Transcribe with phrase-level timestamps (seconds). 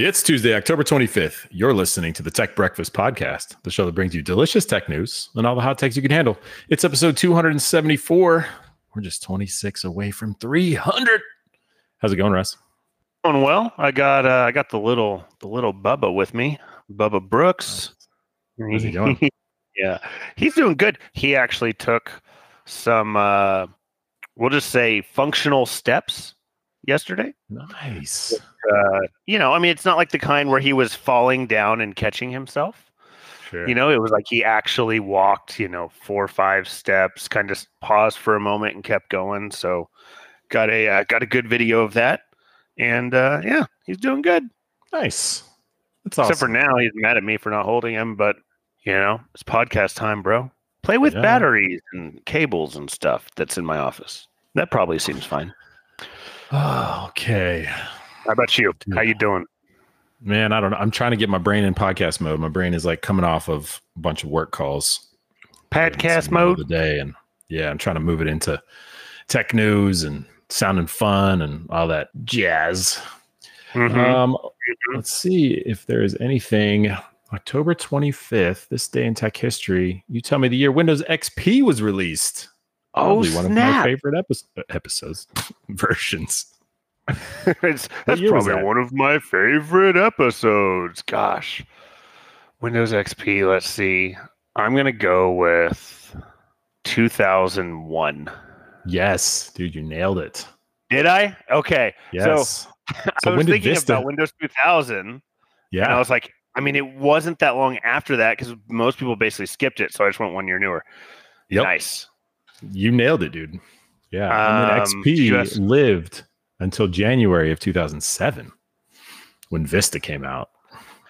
[0.00, 1.48] It's Tuesday, October 25th.
[1.50, 5.28] You're listening to the Tech Breakfast Podcast, the show that brings you delicious tech news
[5.34, 6.38] and all the hot takes you can handle.
[6.68, 8.46] It's episode 274.
[8.94, 11.20] We're just 26 away from 300.
[11.96, 12.56] How's it going, Russ?
[13.24, 13.72] Going well.
[13.76, 17.96] I got uh, I got the little the little Bubba with me, Bubba Brooks.
[18.56, 19.18] How's he doing?
[19.76, 19.98] yeah,
[20.36, 21.00] he's doing good.
[21.14, 22.22] He actually took
[22.66, 23.66] some, uh,
[24.36, 26.36] we'll just say, functional steps
[26.86, 27.34] yesterday.
[27.50, 28.32] Nice.
[28.72, 31.80] Uh, you know, I mean, it's not like the kind where he was falling down
[31.80, 32.90] and catching himself.
[33.48, 33.66] Sure.
[33.68, 37.50] You know, it was like he actually walked, you know, four or five steps, kind
[37.50, 39.50] of paused for a moment and kept going.
[39.50, 39.88] So,
[40.50, 42.22] got a uh, got a good video of that,
[42.76, 44.44] and uh, yeah, he's doing good.
[44.92, 45.42] nice.
[46.04, 46.30] That's awesome.
[46.32, 48.16] Except for now, he's mad at me for not holding him.
[48.16, 48.36] But
[48.84, 50.50] you know, it's podcast time, bro.
[50.82, 51.22] Play with Yeah.
[51.22, 54.26] batteries and cables and stuff that's in my office.
[54.54, 55.54] That probably seems fine.
[56.52, 57.68] Oh, okay.
[58.28, 58.72] How about you?
[58.94, 59.46] How you doing?
[60.20, 60.76] Man, I don't know.
[60.76, 62.38] I'm trying to get my brain in podcast mode.
[62.38, 65.06] My brain is like coming off of a bunch of work calls.
[65.70, 66.58] Podcast mode.
[66.58, 67.14] the day and
[67.50, 68.60] yeah i'm trying to move it into
[69.28, 72.98] tech news and sounding fun and all that jazz
[73.74, 73.94] Mhm.
[73.96, 74.36] um
[74.94, 76.90] let's see if there is anything
[77.34, 81.80] october 25th this day in tech history you tell me the year windows xp was
[81.82, 82.48] released
[82.94, 85.26] oh Probably one of my favorite epi- episodes
[85.68, 86.46] versions
[87.62, 91.02] that's probably one of my favorite episodes.
[91.02, 91.64] Gosh,
[92.60, 93.48] Windows XP.
[93.48, 94.16] Let's see.
[94.56, 96.14] I'm gonna go with
[96.84, 98.30] 2001.
[98.86, 100.46] yes dude you nailed it
[100.90, 101.36] Did I?
[101.50, 101.94] Okay.
[102.12, 104.98] yes I So was when did thinking Vista- about Windows 2000,
[105.72, 109.14] and I was like, I mean, it wasn't that long after that because most people
[109.14, 109.92] basically skipped it.
[109.92, 110.82] So I just went one year newer.
[111.50, 111.64] Yep.
[111.64, 112.08] Nice.
[112.72, 113.60] you nailed it dude
[114.10, 116.24] yeah and Um, then xp US lived
[116.60, 118.52] until january of 2007
[119.50, 120.50] when vista came out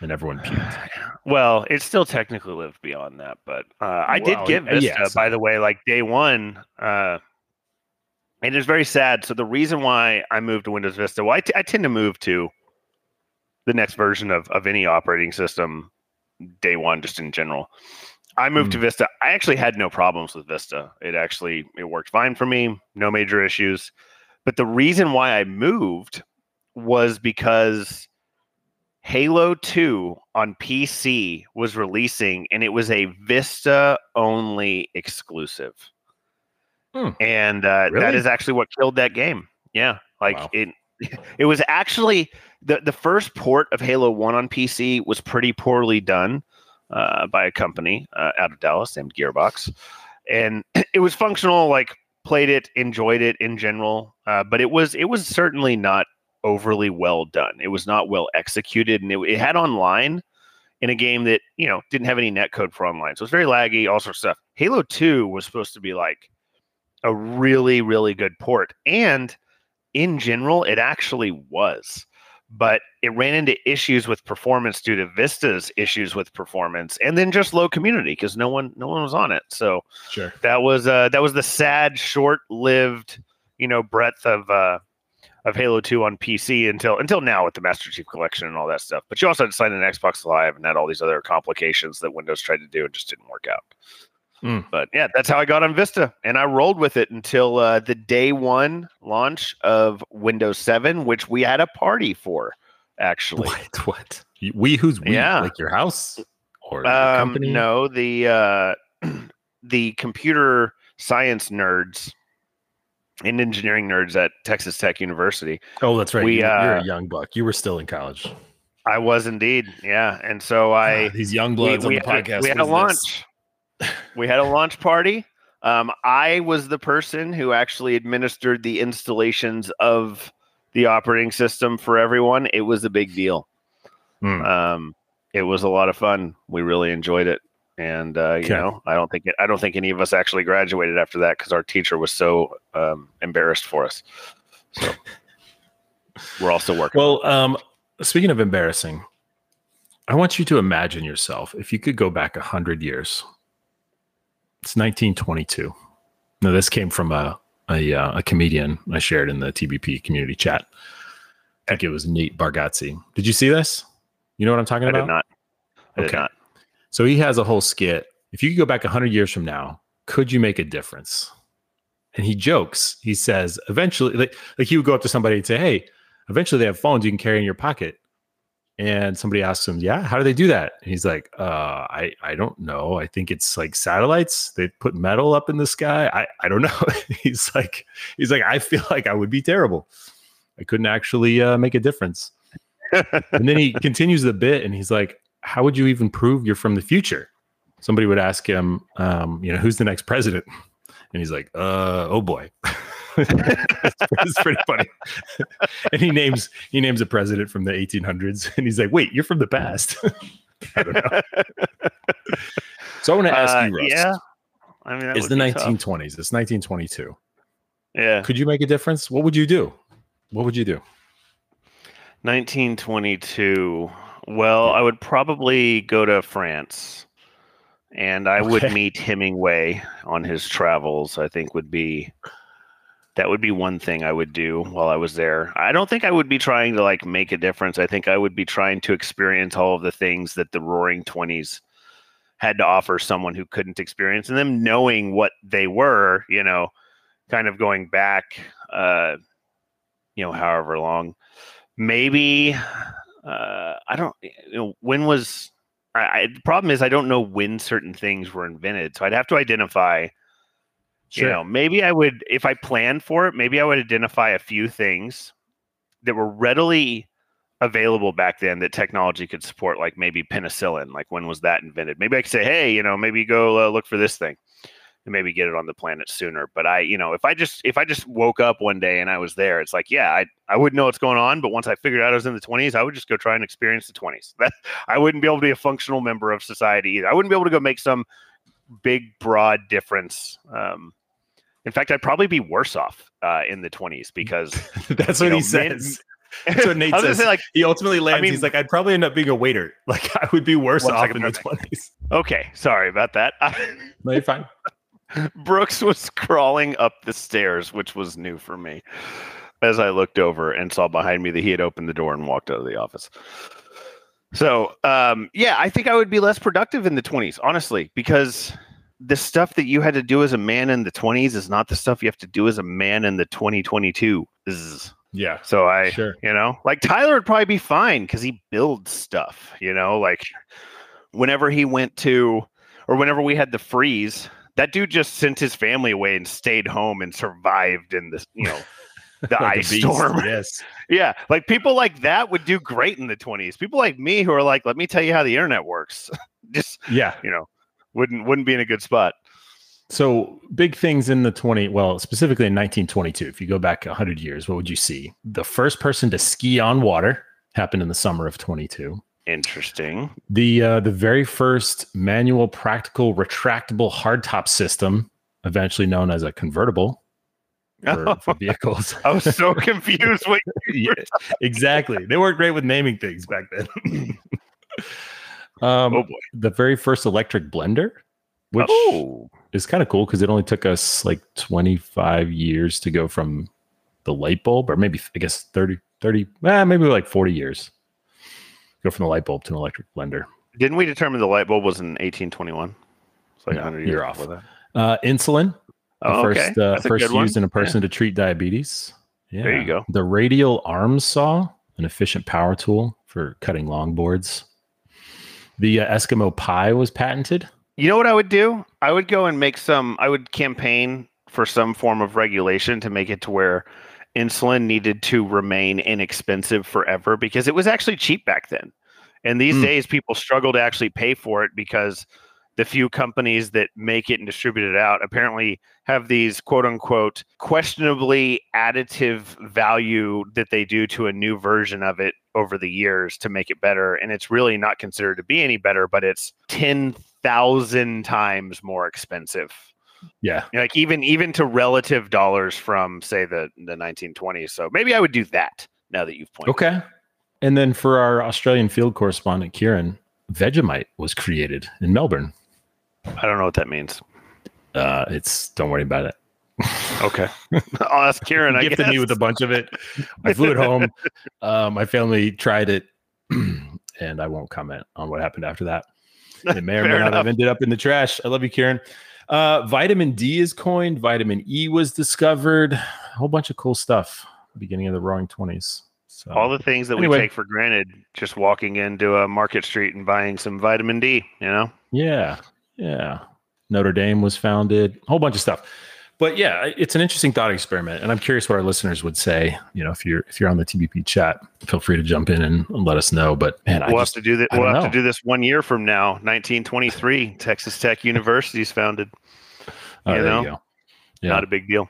[0.00, 0.88] and everyone puked
[1.28, 5.11] Well, it still technically lived beyond that, but uh, I did Well, get yeah, Vista,
[5.14, 6.58] by the way, like day one.
[6.78, 7.18] Uh,
[8.40, 9.27] and it's very sad.
[9.27, 11.90] So the reason why I moved to Windows Vista, well, I, t- I tend to
[11.90, 12.48] move to
[13.67, 15.90] the next version of, of any operating system
[16.62, 17.68] day one, just in general.
[18.39, 19.06] I moved to Vista.
[19.20, 20.92] I actually had no problems with Vista.
[21.02, 23.92] It actually it worked fine for me, no major issues.
[24.44, 26.22] But the reason why I moved
[26.74, 28.08] was because
[29.02, 35.72] Halo 2 on PC was releasing and it was a Vista only exclusive.
[36.94, 37.10] Hmm.
[37.20, 38.16] And uh, Really?
[38.16, 39.48] is actually what killed that game.
[39.72, 39.98] Yeah.
[40.20, 40.50] Like Wow.
[40.52, 40.68] it
[41.38, 42.30] it was actually
[42.62, 46.42] the the first port of Halo 1 on PC was pretty poorly done
[46.90, 49.72] uh, by a company uh, out of Dallas named Gearbox.
[50.30, 51.96] And it was functional like
[52.28, 56.06] played it, enjoyed it in general, uh, but it was it was certainly not
[56.44, 57.55] overly well done.
[57.58, 60.22] It was not well executed, and it, it had online
[60.83, 63.46] in a game that you know didn't have any netcode for online, so it's very
[63.46, 64.38] laggy, all sorts of stuff.
[64.56, 66.30] Halo Two was supposed to be like
[67.02, 69.34] a really really good port, and
[69.94, 72.06] in general, it actually was.
[72.51, 77.31] But it ran into issues with performance due to Vista's issues with performance, and then
[77.31, 79.42] just low community because no one no one was on it.
[79.48, 80.33] So sure.
[80.42, 83.23] that was uh that was the sad short-lived
[83.59, 84.79] you know breadth of uh
[85.45, 88.67] of halo 2 on pc until until now with the master chief collection and all
[88.67, 89.05] that stuff.
[89.09, 91.98] But you also had to sign an xbox live and had all these other complications
[92.01, 93.65] that windows tried to do and just didn't work out
[94.42, 94.64] Mm.
[94.70, 97.80] but yeah that's how i got on vista and i rolled with it until uh,
[97.80, 102.52] the day one launch of windows 7 which we had a party for
[103.00, 105.40] actually what what we who's we Yeah.
[105.40, 106.18] like your house
[106.70, 108.74] or Um, company no, the uh,
[109.62, 112.12] the computer science nerds
[113.24, 115.60] and engineering nerds at Texas Tech University.
[115.82, 116.46] oh that's right we, you, you're
[116.78, 118.26] uh, a young buck you were still in college
[118.86, 120.18] I was indeed, yeah.
[120.24, 122.58] And so I Ah, these young we, bloods we on the had, podcast we had
[122.58, 123.22] a launch.
[124.16, 125.24] We had a launch party.
[125.62, 130.32] Um, I was the person who actually administered the installations of
[130.72, 132.47] the operating system for everyone.
[132.53, 133.49] It was a big deal.
[134.20, 134.43] Hmm.
[134.43, 134.94] Um,
[135.32, 136.35] it was a lot of fun.
[136.49, 137.41] We really enjoyed it,
[137.76, 138.55] and uh, you Okay.
[138.55, 141.38] know, I don't think it, I don't think any of us actually graduated after that
[141.38, 144.03] because our teacher was so um, embarrassed for us.
[144.73, 144.93] So
[146.41, 146.99] we're also working.
[146.99, 147.56] Well, um,
[148.00, 149.05] speaking of embarrassing,
[150.08, 153.25] I want you to imagine yourself if you could go back a hundred years.
[154.69, 155.75] It's 1922.
[156.43, 160.35] Now, this came from a a, uh, a comedian I shared in the TBP community
[160.35, 160.67] chat.
[161.69, 163.03] I think it was Nate Bargatze.
[163.15, 163.82] Did you see this?
[164.37, 165.00] You know what I'm talking I about?
[165.00, 165.25] did not.
[165.97, 166.19] I did Okay.
[166.19, 166.32] not.
[166.91, 168.09] So he has a whole skit.
[168.32, 171.31] If you could go back 100 years from now, could you make a difference?
[172.15, 172.99] And he jokes.
[173.00, 175.87] He says, eventually, like, like he would go up to somebody and say, Hey,
[176.29, 177.99] eventually they have phones you can carry in your pocket.
[178.79, 182.13] And somebody asks him, "Yeah, how do they do that?" And he's like, "Uh, I
[182.23, 182.99] I don't know.
[182.99, 184.53] I think it's like satellites.
[184.53, 186.09] They put metal up in the sky.
[186.09, 186.81] I I don't know."
[187.23, 187.87] he's like,
[188.17, 189.89] he's like, I feel like I would be terrible.
[190.61, 192.31] I couldn't actually uh, make a difference.
[192.93, 196.55] and then he continues the bit, and he's like, "How would you even prove you're
[196.55, 197.31] from the future?"
[197.81, 200.45] Somebody would ask him, um, "You know, who's the next president?"
[201.15, 202.51] And he's like, "Uh, oh boy."
[203.19, 204.87] It's, it's pretty funny.
[205.93, 209.25] and he names he names a president from the 1800s, and he's like, "Wait, you're
[209.25, 209.97] from the past."
[210.76, 211.03] I don't know.
[213.03, 213.88] so I want to ask Uh, you, Russ.
[213.91, 214.15] yeah.
[214.85, 215.62] I mean, it's the be tough.
[215.62, 216.19] 1920s.
[216.19, 217.17] It's 1922.
[217.94, 218.23] Yeah.
[218.23, 219.11] Could you make a difference?
[219.11, 219.73] What would you do?
[220.31, 220.81] What would you do?
[222.23, 223.91] 1922.
[224.26, 227.06] Well, I would probably go to France
[227.94, 231.17] and I would meet Hemingway on his travels.
[231.19, 232.12] I think would be
[233.19, 235.53] that would be one thing I would do while I was there.
[235.56, 237.76] I don't think I would be trying to like make a difference.
[237.76, 241.03] I think I would be trying to experience all of the things that the roaring
[241.03, 241.61] 20s
[242.37, 246.69] had to offer someone who couldn't experience and them knowing what they were, you know,
[247.29, 248.25] kind of going back
[248.73, 249.17] uh
[250.15, 251.15] you know, however long
[251.76, 252.55] maybe
[253.25, 255.50] uh i don't you know when was
[255.94, 259.12] I, I the problem is i don't know when certain things were invented so i'd
[259.12, 260.09] have to identify
[261.12, 264.38] you know maybe i would if i planned for it maybe i would identify a
[264.38, 265.32] few things
[266.02, 267.08] that were readily
[267.60, 271.99] available back then that technology could support like maybe penicillin like when was that invented?
[271.99, 274.37] Maybe i could say hey you know maybe go uh, look for this thing
[275.05, 276.49] and maybe get it on the planet sooner.
[276.55, 279.10] But i you know if i just if i just woke up one day and
[279.10, 281.66] i was there it's like yeah i i wouldn't know what's going on but once
[281.66, 283.87] i figured out i was in the 20s i would just go try and experience
[283.87, 284.52] the 20s that
[284.87, 287.08] i wouldn't be able to be a functional member of society either.
[287.08, 288.05] I wouldn't be able to go make some
[288.82, 290.93] big broad difference um
[291.64, 294.50] in fact i'd probably be worse off uh, in the 20s because
[294.88, 296.00] That's what know, he says.
[296.46, 297.16] That's what Nate I says.
[297.19, 298.20] say, like he ultimately lands.
[298.22, 299.72] mean- he's like, I'd probably end up being a waiter.
[299.87, 301.90] Like I would be worse off second, in the twenties.
[302.12, 303.32] okay sorry about that
[304.05, 304.44] No, you're fine.
[305.37, 308.82] Brooks was crawling up the stairs, which was new for me.
[309.62, 312.26] As I looked over and saw behind me that he had opened the door and
[312.26, 313.08] walked out of the office.
[314.34, 318.52] So, um, yeah, I think I would be less productive in the 20s, honestly, because
[319.00, 321.69] the stuff that you had to do as a man in the 20s is not
[321.69, 324.27] the stuff you have to do as a man in the 2022.
[324.50, 324.95] Zzz.
[325.12, 326.15] Yeah, So I, sure.
[326.23, 330.23] you know, like Tyler would probably be fine because he builds stuff, you know, like
[331.12, 332.43] whenever he went to,
[332.89, 336.67] or whenever we had the freeze, that dude just sent his family away and stayed
[336.67, 338.61] home and survived in the, you know,
[339.23, 340.19] the Like ice storm.
[340.25, 340.62] Yes.
[340.91, 341.15] yeah.
[341.31, 343.59] Like people like that would do great in the 20s.
[343.59, 346.11] People like me who are like, let me tell you how the internet works.
[346.51, 347.15] just, Yeah.
[347.25, 347.49] you know,
[347.94, 349.14] wouldn't, wouldn't be in a good spot.
[349.90, 353.26] So big things in the 20, well, specifically in 1922.
[353.26, 355.12] If you go back 100 years, what would you see?
[355.25, 357.25] The first person to ski on water
[357.55, 359.02] happened in the summer of 22.
[359.26, 360.11] Interesting.
[360.31, 365.11] The uh, the very first manual, practical, retractable hardtop system,
[365.44, 367.02] eventually known as a convertible
[367.84, 368.94] for, for vehicles.
[369.05, 370.25] I was so confused.
[370.73, 370.93] Yeah,
[371.41, 372.05] exactly.
[372.06, 373.69] They weren't great with naming things back then.
[375.62, 376.14] um, Oh, boy.
[376.34, 377.93] The very first electric blender,
[378.52, 382.90] which oh, is kind of cool because it only took us like 25 years to
[382.90, 383.49] go from
[384.05, 387.70] the light bulb, or maybe I guess 30, 30, eh, maybe like 40 years.
[388.82, 390.24] Go from the light bulb to an electric blender.
[390.58, 392.74] Didn't we determine the light bulb was in 1821?
[393.36, 394.19] It's like No, 100 years off.
[394.19, 394.43] that.
[394.74, 395.53] Uh, insulin,
[396.03, 396.41] the Oh, okay.
[396.46, 398.93] first uh, a first used in a person to treat diabetes.
[399.31, 399.43] Yeah.
[399.43, 399.84] There you go.
[399.88, 404.44] The radial arm saw, an efficient power tool for cutting longboards.
[405.58, 407.48] The uh, Eskimo pie was patented.
[407.77, 408.65] You know what I would do?
[408.82, 412.91] I would go and make some, I would campaign for some form of regulation to
[412.91, 413.65] make it to where
[414.17, 418.72] insulin needed to remain inexpensive forever because it was actually cheap back then.
[419.24, 419.62] And these Hmm.
[419.62, 422.06] days, people struggle to actually pay for it because
[422.58, 427.22] the few companies that make it and distribute it out apparently have these quote unquote
[427.38, 433.17] questionably additive value that they do to a new version of it over the years
[433.17, 433.94] to make it better.
[433.94, 439.53] And it's really not considered to be any better, but it's 10,000 times more expensive.
[440.20, 440.44] Yeah.
[440.53, 444.50] Like even even to relative dollars from say the the 1920s.
[444.50, 446.50] So maybe I would do that now that you've pointed.
[446.50, 446.82] Okay.
[447.41, 449.96] And then for our Australian field correspondent, Kieran,
[450.32, 452.32] Vegemite was created in Melbourne.
[453.17, 454.00] I don't know what that means.
[454.74, 456.15] Uh, it's don't worry about it.
[457.00, 457.29] Okay.
[457.81, 458.56] I'll ask Karen.
[458.56, 458.88] I gifted guess.
[458.91, 459.69] me with a bunch of it.
[460.24, 460.91] I flew it home.
[461.43, 462.86] Uh, my family tried it,
[463.31, 465.84] and I won't comment on what happened after that.
[466.44, 468.20] It may or may not have ended up in the trash.
[468.24, 468.81] I love you, Karen.
[469.29, 470.98] Uh, vitamin D is coined.
[470.98, 472.72] Vitamin E was discovered.
[472.72, 472.79] A
[473.17, 474.27] whole bunch of cool stuff.
[474.58, 475.82] Beginning of the Roaring Twenties.
[476.08, 477.19] So All the things that Anyway.
[477.19, 481.24] we take for granted, just walking into a market street and buying some vitamin D,
[481.41, 481.70] you know?
[481.93, 482.38] Yeah,
[482.79, 483.20] yeah.
[483.70, 485.63] Notre Dame was founded, a whole bunch of stuff.
[486.19, 489.56] But yeah, it's an interesting thought experiment, and I'm curious what our listeners would say.
[489.73, 492.43] You know, if you're if you're on the TBP chat, feel free to jump in
[492.43, 493.37] and let us know.
[493.37, 494.49] But man, I we'll just, have to do that.
[494.53, 494.82] We'll have know.
[494.85, 497.37] to do this one year from now, 1923.
[497.39, 499.11] Texas Tech University is founded.
[500.06, 500.43] oh, you there know?
[500.43, 500.56] you.
[501.23, 501.31] Yeah.
[501.31, 501.89] Not a big deal.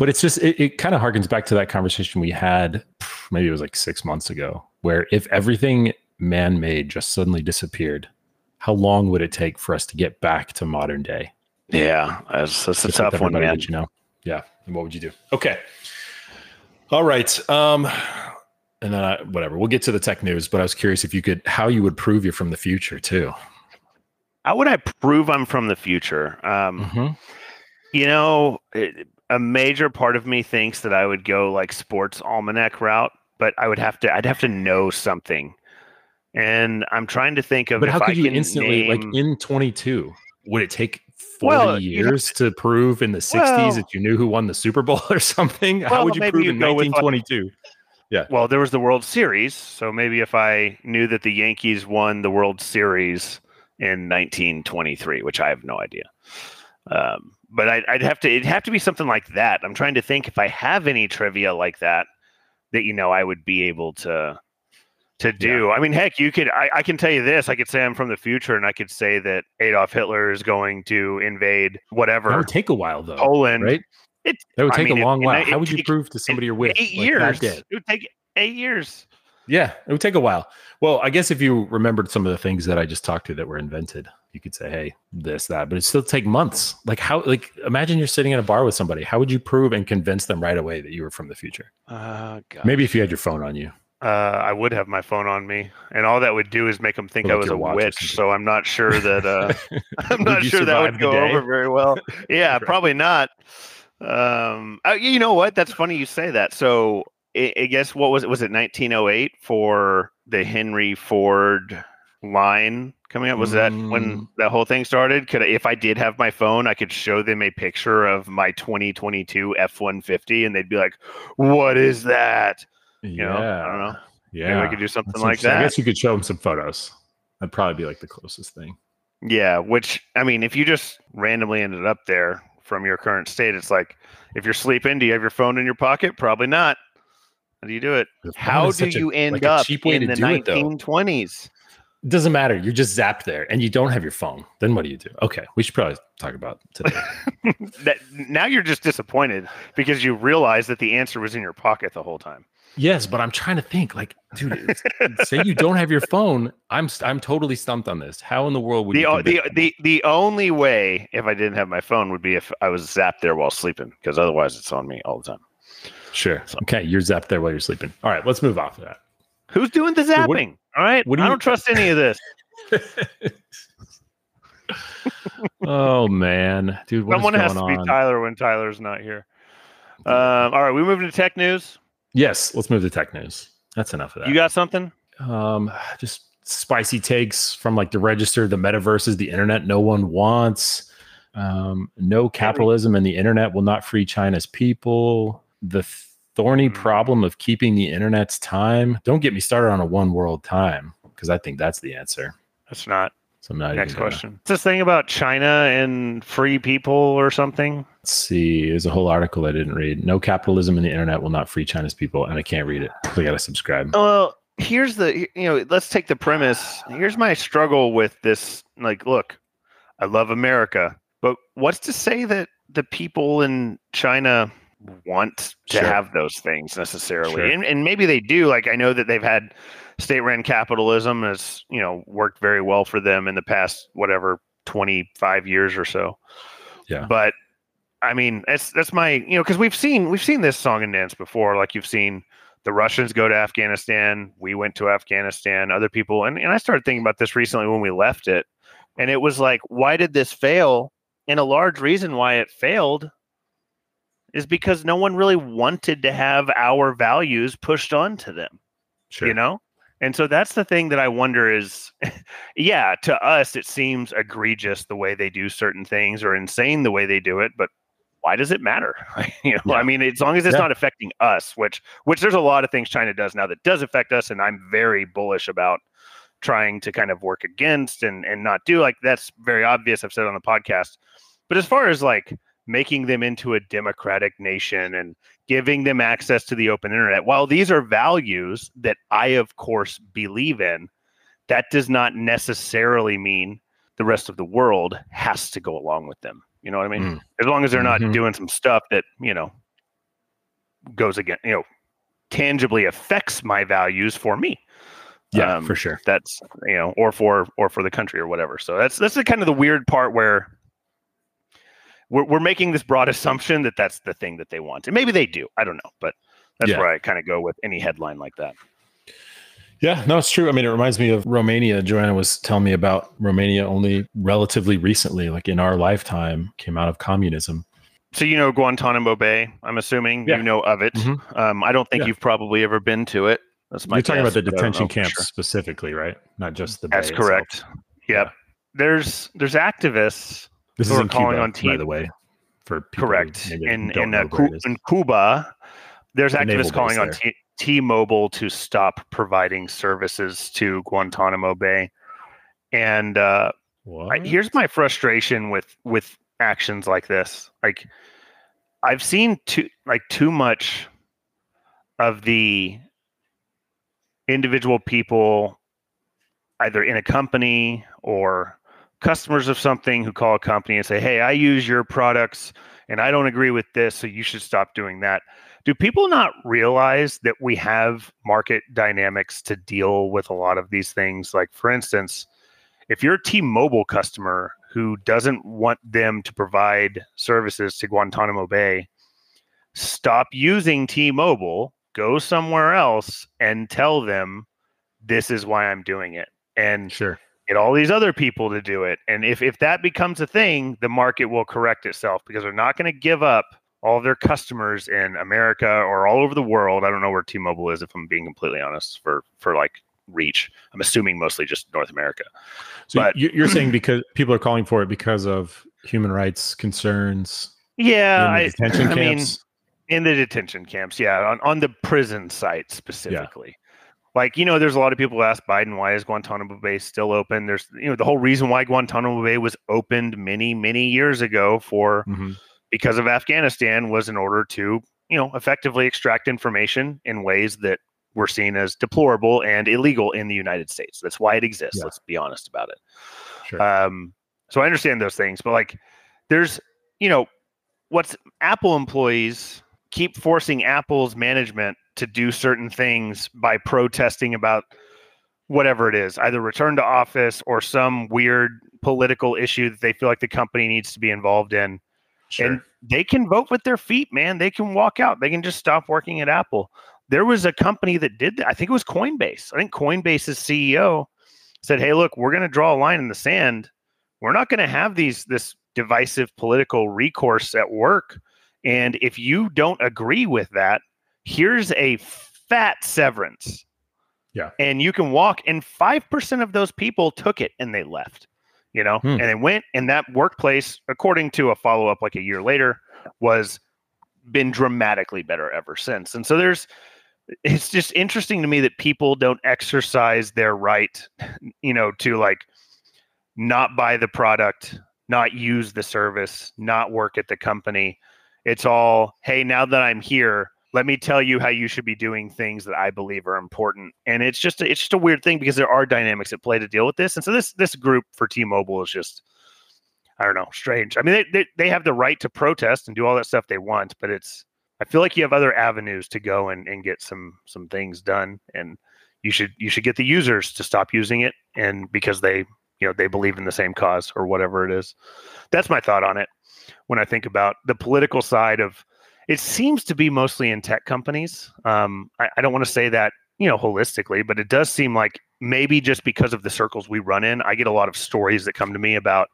[0.00, 2.82] But it's just it, it kind of harkens back to that conversation we had,
[3.30, 8.08] maybe it was like six months ago, where if everything man-made just suddenly disappeared,
[8.64, 11.30] how long would it take for us to get back to modern day?
[11.68, 13.60] Yeah, that's, that's a Just tough one, man.
[13.60, 13.86] you know.
[14.24, 14.40] Yeah.
[14.64, 15.10] And what would you do?
[15.34, 15.58] Okay.
[16.90, 17.50] All right.
[17.50, 17.86] Um,
[18.80, 19.58] and then I, whatever.
[19.58, 21.82] We'll get to the tech news, but I was curious if you could how you
[21.82, 23.32] would prove you're from the future too.
[24.46, 26.38] How would I prove I'm from the future?
[26.46, 27.18] Um, Mhm.
[27.92, 32.22] You know, it, a major part of me thinks that I would go like sports
[32.22, 34.14] almanac route, but I would have to.
[34.14, 35.54] I'd have to know something,
[36.34, 37.80] and I'm trying to think of.
[37.80, 40.12] But if how could I you instantly like in 22?
[40.46, 41.00] Would it take
[41.40, 44.26] 40 Well, you'd have years to prove in the 60s Well- that you knew who
[44.26, 45.80] won the Super Bowl or something?
[45.82, 47.50] how would you prove you in go with, like- 1922?
[48.30, 52.22] Well, there was the World Series, so maybe if I knew that the Yankees won
[52.22, 53.40] the World Series
[53.80, 56.04] in 1923, which I have no idea.
[56.90, 58.28] Um, but I'd, I'd have to.
[58.30, 59.60] It'd have to be something like that.
[59.64, 62.06] I'm trying to think if I have any trivia like that
[62.72, 64.38] that you know I would be able to
[65.20, 65.70] to do.
[65.70, 66.48] I mean, heck, you could.
[66.50, 67.48] I, I can tell you this.
[67.48, 70.42] I could say I'm from the future, and I could say that Adolf Hitler is
[70.42, 72.30] going to invade whatever.
[72.30, 73.64] That would take a while though, Poland.
[73.64, 73.82] right?
[74.24, 75.42] It- That would I take mean, a long and while.
[75.42, 76.72] it- How would you it- prove to somebody you're with?
[76.76, 77.42] eight like, years.
[77.42, 79.06] It would take eight years.
[79.46, 80.48] Yeah, it would take a while.
[80.80, 83.34] Well, I guess if you remembered some of the things that I just talked to
[83.34, 86.74] that were invented, you could say, "Hey, this, that," but it still take months.
[86.86, 87.22] Like how?
[87.24, 89.02] Like imagine you're sitting in a bar with somebody.
[89.02, 91.70] How would you prove and convince them right away that you were from the future?
[91.86, 92.64] Uh, God.
[92.64, 93.70] Maybe if you had your phone on you.
[94.04, 96.94] Uh, I would have my phone on me, and all that would do is make
[96.94, 98.14] them think I was a witch.
[98.14, 99.54] So I'm not sure that uh,
[100.10, 101.30] I'm Would not sure that would go day?
[101.30, 101.98] over very well.
[102.28, 102.62] Yeah, Right.
[102.62, 103.30] probably not.
[104.00, 105.54] Um, uh, you know what?
[105.54, 106.52] That's funny you say that.
[106.52, 108.28] So I, I guess what was it?
[108.28, 111.82] Was it 1908 for the Henry Ford
[112.22, 113.38] line coming up?
[113.38, 113.90] Was that Mm.
[113.90, 115.28] when that whole thing started?
[115.28, 118.28] Could I, if I did have my phone, I could show them a picture of
[118.28, 120.94] my 2022 F150, and they'd be like,
[121.36, 122.66] "What is that?"
[123.04, 123.96] You know, I don't know.
[124.32, 125.58] Yeah, Maybe I could do something That's like that.
[125.58, 126.90] I guess you could show them some photos.
[127.40, 128.76] That'd probably be like the closest thing.
[129.22, 133.54] Yeah, which I mean, if you just randomly ended up there from your current state,
[133.54, 133.96] it's like
[134.34, 136.16] if you're sleeping, do you have your phone in your pocket?
[136.16, 136.76] Probably not.
[137.62, 138.08] How do you do it?
[138.36, 140.62] How do such a- you end like up in the do it, though.
[140.62, 141.50] 1920s?
[142.02, 142.54] It doesn't matter.
[142.56, 144.44] You're just zapped there, and you don't have your phone.
[144.60, 145.08] Then what do you do?
[145.22, 147.00] Okay, we should probably talk about today.
[147.84, 151.92] That now you're just disappointed because you realize that the answer was in your pocket
[151.94, 152.44] the whole time.
[152.76, 153.94] Yes, but I'm trying to think.
[153.94, 154.76] Like, dude,
[155.24, 156.52] say you don't have your phone.
[156.70, 158.20] I'm I'm totally stumped on this.
[158.20, 159.06] How in the world would The, you?
[159.06, 162.52] o- the the the only way if I didn't have my phone would be if
[162.60, 165.40] I was zapped there while sleeping because otherwise it's on me all the time.
[166.12, 166.42] Sure.
[166.62, 167.92] Okay, you're zapped there while you're sleeping.
[168.02, 168.98] All right, let's move off of that.
[169.50, 170.56] Who's doing the So what- zapping?
[170.76, 172.18] all right, what do I don't trust any of this.
[175.66, 177.76] oh man, dude, what Someone has to be?
[177.86, 179.26] Tyler when Tyler's not here.
[180.06, 180.14] Um,
[180.52, 181.78] all right, we moving to tech news.
[182.14, 183.50] Yes, let's move to tech news.
[183.76, 184.28] That's enough of that.
[184.28, 184.90] You got something?
[185.20, 190.90] um just spicy takes from like the register the metaverses the internet no one wants
[191.34, 195.84] um no capitalism and the internet will not free china's people the
[196.34, 196.74] thorny Hmm.
[196.74, 200.92] problem of keeping the internet's time don't get me started on a one world time
[201.14, 202.34] because i think that's the answer
[202.68, 203.12] That's not.
[203.44, 204.30] So not Next gonna- question.
[204.32, 207.84] What's this thing about China and free people or something?
[208.02, 211.30] let's see there's a whole article i didn't read no capitalism in the internet will
[211.30, 215.20] not free china's people and i can't read it we gotta subscribe Well, here's the
[215.34, 216.82] you know, let's take the premise.
[216.88, 218.62] Here's my struggle with this.
[218.78, 219.38] Like, look,
[220.00, 224.50] I love America, but what's to say that the people in China
[225.06, 225.86] want to Sure.
[225.86, 227.34] have those things necessarily?
[227.34, 227.44] Sure.
[227.46, 228.46] And, and maybe they do.
[228.48, 229.54] Like, I know that they've had
[229.98, 235.46] state-run capitalism has you know worked very well for them in the past whatever 25
[235.46, 236.18] years or so.
[236.88, 237.06] Yeah.
[237.08, 237.34] But
[238.02, 240.92] I mean, that's that's my you know because we've seen we've seen this song and
[240.92, 241.56] dance before.
[241.56, 242.22] Like you've seen
[242.64, 244.32] the Russians go to Afghanistan.
[244.38, 245.70] We went to Afghanistan.
[245.70, 248.46] Other people, and, and I started thinking about this recently when we left it,
[248.98, 250.92] and it was like, why did this fail?
[251.26, 253.10] And a large reason why it failed
[254.34, 258.58] is because no one really wanted to have our values pushed onto them
[259.08, 259.60] sure you know
[260.04, 261.92] and so that's the thing that i wonder is
[262.56, 266.90] yeah to us it seems egregious the way they do certain things or insane the
[266.90, 267.70] way they do it but
[268.24, 268.94] why does it matter?
[269.44, 269.74] you know, Yeah.
[269.74, 270.60] I mean, as long as it's Yeah.
[270.60, 273.82] not affecting us, which which there's a lot of things China does now that does
[273.82, 275.80] affect us, and I'm very bullish about
[276.40, 280.02] trying to kind of work against and and not do like that's very obvious.
[280.02, 280.96] I've said on the podcast,
[281.50, 282.34] but as far as like
[282.66, 285.16] making them into a democratic nation and
[285.48, 289.98] giving them access to the open internet, while these are values that I of course
[289.98, 290.88] believe in,
[291.48, 293.60] that does not necessarily mean
[293.96, 296.42] the rest of the world has to go along with them.
[296.62, 297.02] You know what I mean?
[297.02, 297.20] Mm.
[297.40, 298.12] As long as they're not Mhm.
[298.12, 299.52] doing some stuff that, you know,
[300.94, 301.62] goes again, you know,
[302.30, 304.58] tangibly affects my values for me.
[305.32, 306.00] Yeah, Um, for sure.
[306.06, 308.56] That's, you know, or for or for the country or whatever.
[308.58, 310.53] So that's that's the kind of the weird part where
[312.14, 314.86] we're we're making this broad assumption that that's the thing that they want.
[314.88, 315.48] And maybe they do.
[315.58, 316.14] I don't know, but
[316.58, 316.78] that's Yeah.
[316.78, 318.54] where I kind of go with any headline like that.
[319.80, 320.48] Yeah, no, it's true.
[320.48, 321.82] I mean, it reminds me of Romania.
[321.82, 326.88] Joanna was telling me about Romania only relatively recently, like in our lifetime, came out
[326.88, 327.64] of communism.
[328.12, 330.36] So you know Guantanamo Bay, I'm assuming Yeah.
[330.38, 330.94] you know of it.
[330.94, 331.18] Mhm.
[331.36, 332.06] Um, I don't think Yeah.
[332.08, 333.40] you've probably ever been to it.
[333.72, 335.24] That's my You're talking guess, about the but I don't detention camps sure.
[335.24, 336.16] specifically, right?
[336.38, 336.88] Not just the.
[336.88, 337.26] bay That's itself.
[337.28, 337.64] correct.
[338.08, 338.32] Yep.
[338.74, 342.10] There's there's activists This is calling Cuba, on by the way.
[342.64, 345.54] For people correct in in, uh, Cu- in Cuba.
[346.14, 347.10] There's The activists calling on.
[347.12, 351.90] T- T-Mobile to stop providing services to Guantanamo Bay,
[352.72, 353.52] and uh,
[354.10, 357.50] I, here's my frustration with with actions like this.
[357.62, 357.86] Like
[358.82, 360.88] I've seen too like too much
[361.98, 362.78] of the
[364.26, 365.60] individual people
[366.60, 368.58] either in a company or
[369.04, 372.52] customers of something who call a company and say, "Hey, I use your products
[372.88, 375.22] and I don't agree with this, so you should stop doing that."
[375.64, 380.70] Do people not realize that we have market dynamics to deal with a lot of
[380.70, 381.32] these things?
[381.34, 382.26] Like for instance,
[382.88, 388.88] if you're a T-Mobile customer who doesn't want them to provide services to Guantanamo Bay,
[389.74, 394.46] stop using T-Mobile, go somewhere else and tell them
[395.02, 396.28] this is why I'm doing it.
[396.56, 397.18] And Sure.
[397.48, 398.98] Get all these other people to do it.
[399.08, 402.76] And if if that becomes a thing, the market will correct itself because they're not
[402.76, 403.46] going to give up
[403.82, 406.84] all their customers in America or all over the world.
[406.84, 409.72] I don't know where T-Mobile is if I'm being completely honest for for like
[410.08, 410.50] reach.
[410.72, 412.24] I'm assuming mostly just North America.
[412.88, 416.54] So But- you- you're saying because people are calling for it because of human rights
[416.54, 419.24] concerns Yeah, in the I, detention I mean,
[419.88, 423.56] in the detention camps, yeah, on, on the prison site specifically.
[424.14, 426.78] Like, you know, there's a lot of people who ask Biden, why is Guantanamo Bay
[426.78, 427.46] still open?
[427.46, 431.58] There's, you know, the whole reason why Guantanamo Bay was opened many, many years ago
[431.58, 432.36] for Mhm.
[432.70, 437.80] because of Afghanistan was in order to, you know, effectively extract information in ways that
[438.14, 441.00] were seen as deplorable and illegal in the United States.
[441.00, 441.78] That's why it exists.
[441.78, 441.84] Yeah.
[441.84, 442.78] Let's be honest about it.
[443.48, 443.60] Sure.
[443.60, 444.14] Um,
[444.50, 445.76] so I understand those things, but like,
[446.30, 446.60] there's,
[447.00, 447.26] you know,
[447.88, 449.64] what's Apple employees
[449.94, 454.64] keep forcing Apple's management to do certain things by protesting about
[455.46, 458.50] whatever it is, either return to office or some weird
[458.82, 461.78] political issue that they feel like the company needs to be involved in.
[462.28, 462.46] Sure.
[462.46, 464.38] And they can vote with their feet, man.
[464.38, 465.20] They can walk out.
[465.20, 466.72] They can just stop working at Apple.
[467.08, 468.48] There was a company that did that.
[468.48, 469.52] I think it was Coinbase.
[469.54, 471.04] I think Coinbase's CEO
[471.62, 473.70] said, "Hey, look, we're going to draw a line in the sand.
[474.20, 478.18] We're not going to have these this divisive political recourse at work.
[478.64, 480.82] And if you don't agree with that,
[481.24, 481.98] here's a
[482.48, 483.64] fat severance.
[484.32, 484.50] Yeah.
[484.58, 485.40] And you can walk.
[485.46, 488.26] And 5% of those people took it and they left,
[488.72, 489.08] you know, Hmm.
[489.08, 489.64] and they went.
[489.74, 492.80] And that workplace, according to a follow up like a year later,
[493.20, 493.60] was
[494.30, 496.14] been dramatically better ever since.
[496.14, 496.66] And so there's,
[497.44, 501.06] it's just interesting to me that people don't exercise their right,
[501.62, 502.38] you know, to like
[503.36, 507.98] not buy the product, not use the service, not work at the company.
[508.44, 511.94] It's all, hey, now that I'm here, let me tell you how you should be
[511.94, 513.94] doing things that I believe are important.
[514.06, 516.58] And it's just a, it's just a weird thing because there are dynamics at play
[516.58, 517.16] to deal with this.
[517.16, 519.22] And so this this group for T-Mobile is just
[520.18, 520.96] I don't know, strange.
[520.96, 523.46] I mean, they, they they have the right to protest and do all that stuff
[523.46, 524.44] they want, but it's
[524.80, 528.02] I feel like you have other avenues to go and, and get some some things
[528.02, 528.40] done.
[528.52, 528.76] And
[529.22, 532.38] you should you should get the users to stop using it and because they
[532.80, 534.94] you know they believe in the same cause or whatever it is.
[535.52, 536.28] That's my thought on it
[536.86, 538.84] when I think about the political side of
[539.28, 541.50] it seems to be mostly in tech companies.
[541.64, 544.94] Um, I, I don't want to say that you know holistically, but it does seem
[544.94, 547.96] like maybe just because of the circles we run in, I get a lot of
[547.96, 549.28] stories that come to me about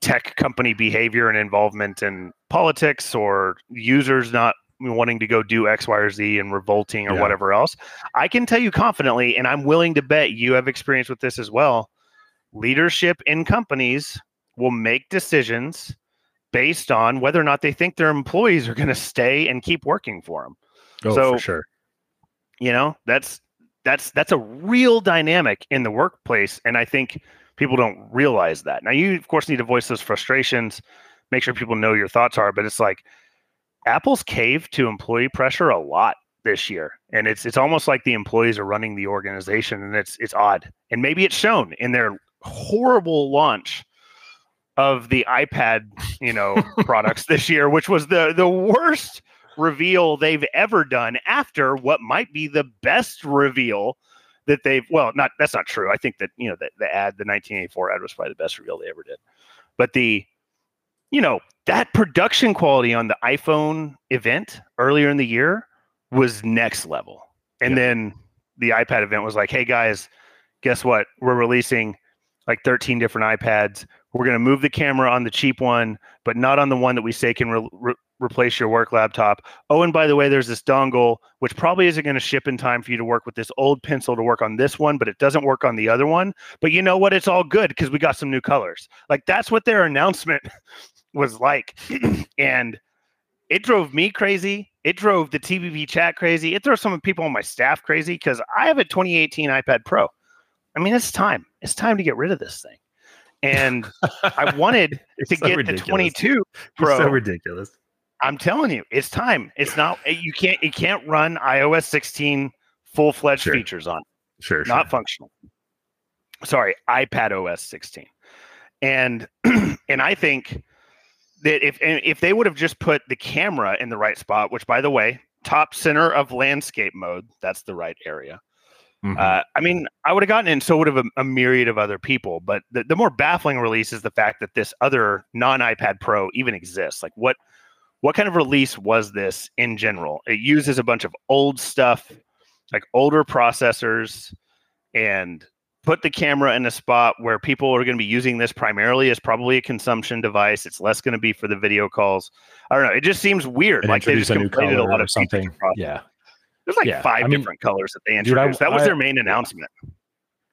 [0.00, 5.86] tech company behavior and involvement in politics or users not wanting to go do X,
[5.86, 7.20] Y, or Z and revolting or Yeah.
[7.22, 7.76] whatever else.
[8.14, 11.38] I can tell you confidently, and I'm willing to bet you have experience with this
[11.38, 11.88] as well.
[12.52, 14.20] Leadership in companies
[14.56, 15.94] will make decisions
[16.52, 19.84] based on whether or not they think their employees are going to stay and keep
[19.84, 20.54] working for them.
[21.04, 21.64] Oh, So- for sure.
[22.60, 23.40] You know, that's
[23.84, 27.20] that's that's a real dynamic in the workplace, and I think
[27.56, 28.84] people don't realize that.
[28.84, 30.80] Now, you of course need to voice those frustrations,
[31.32, 32.98] make sure people know your thoughts are, but it's like
[33.86, 38.12] Apple's caved to employee pressure a lot this year, and it's it's almost like the
[38.12, 42.16] employees are running the organization, and it's it's odd, and maybe it's shown in their
[42.42, 43.82] horrible launch
[44.76, 45.88] of the iPad,
[46.20, 49.22] you know, products this year, which was the the worst
[49.58, 53.98] reveal they've ever done after what might be the best reveal
[54.46, 55.92] that they've well not that's not true.
[55.92, 58.58] I think that you know the, the ad the 1984 ad was probably the best
[58.58, 59.18] reveal they ever did.
[59.76, 60.24] But the
[61.10, 65.66] you know that production quality on the iphone event earlier in the year
[66.10, 67.22] was next level.
[67.60, 67.76] And Yeah.
[67.76, 68.14] then
[68.58, 70.08] the ipad event was like hey guys
[70.62, 71.06] guess what?
[71.20, 71.96] We're releasing
[72.46, 76.36] like 13 different ipads we're going to move the camera on the cheap one but
[76.36, 79.82] not on the one that we say can re- re- replace your work laptop Oh,
[79.82, 82.82] and by the way, there's this dongle, which probably isn't going to ship in time
[82.82, 85.16] for you to work with this old pencil to work on this one, but it
[85.16, 86.34] doesn't work on the other one.
[86.60, 87.14] But you know what?
[87.14, 88.86] It's all good because we got some new colors.
[89.08, 90.42] Like that's what their announcement
[91.14, 91.78] was like.
[92.38, 92.78] and
[93.48, 94.70] it drove me crazy.
[94.84, 96.54] It drove the TBP chat crazy.
[96.54, 99.86] It drove some of people on my staff crazy because I have a 2018 iPad
[99.86, 100.08] Pro.
[100.76, 101.46] I mean, it's time.
[101.62, 102.76] It's time to get rid of this thing.
[103.42, 103.86] And
[104.22, 105.80] I wanted to so get ridiculous.
[105.82, 106.98] the 22 It's Pro.
[106.98, 107.70] so ridiculous.
[108.22, 109.50] I'm telling you, it's time.
[109.56, 112.50] It's not eh, you can't it can't run iOS 16
[112.94, 113.54] full fledged Sure.
[113.54, 114.00] features on,
[114.40, 114.74] Sure, sure.
[114.74, 115.30] not functional.
[116.44, 118.04] Sorry, iPad OS 16,
[118.80, 120.62] and and I think
[121.42, 124.66] that if if they would have just put the camera in the right spot, which
[124.66, 128.40] by the way, top center of landscape mode, that's the right area.
[129.04, 129.18] Mhm.
[129.18, 131.76] Uh, I mean, I would have gotten in, so would have a, a myriad of
[131.76, 132.40] other people.
[132.40, 136.30] But the, the more baffling release is the fact that this other non iPad Pro
[136.34, 137.02] even exists.
[137.02, 137.36] Like, what
[138.02, 140.20] what kind of release was this in general?
[140.26, 142.12] It uses a bunch of old stuff,
[142.72, 144.32] like older processors,
[144.94, 145.44] and
[145.84, 149.10] put the camera in a spot where people are going to be using this primarily
[149.10, 150.64] as probably a consumption device.
[150.64, 152.30] It's less going to be for the video calls.
[152.70, 152.92] I don't know.
[152.92, 153.84] It just seems weird.
[153.86, 155.50] Like they just completed a lot of something.
[155.76, 156.00] Yeah.
[156.64, 158.60] There's like Yeah, five I mean- different colors that they Dude, I- introduced.
[158.60, 159.70] that was I- their main announcement.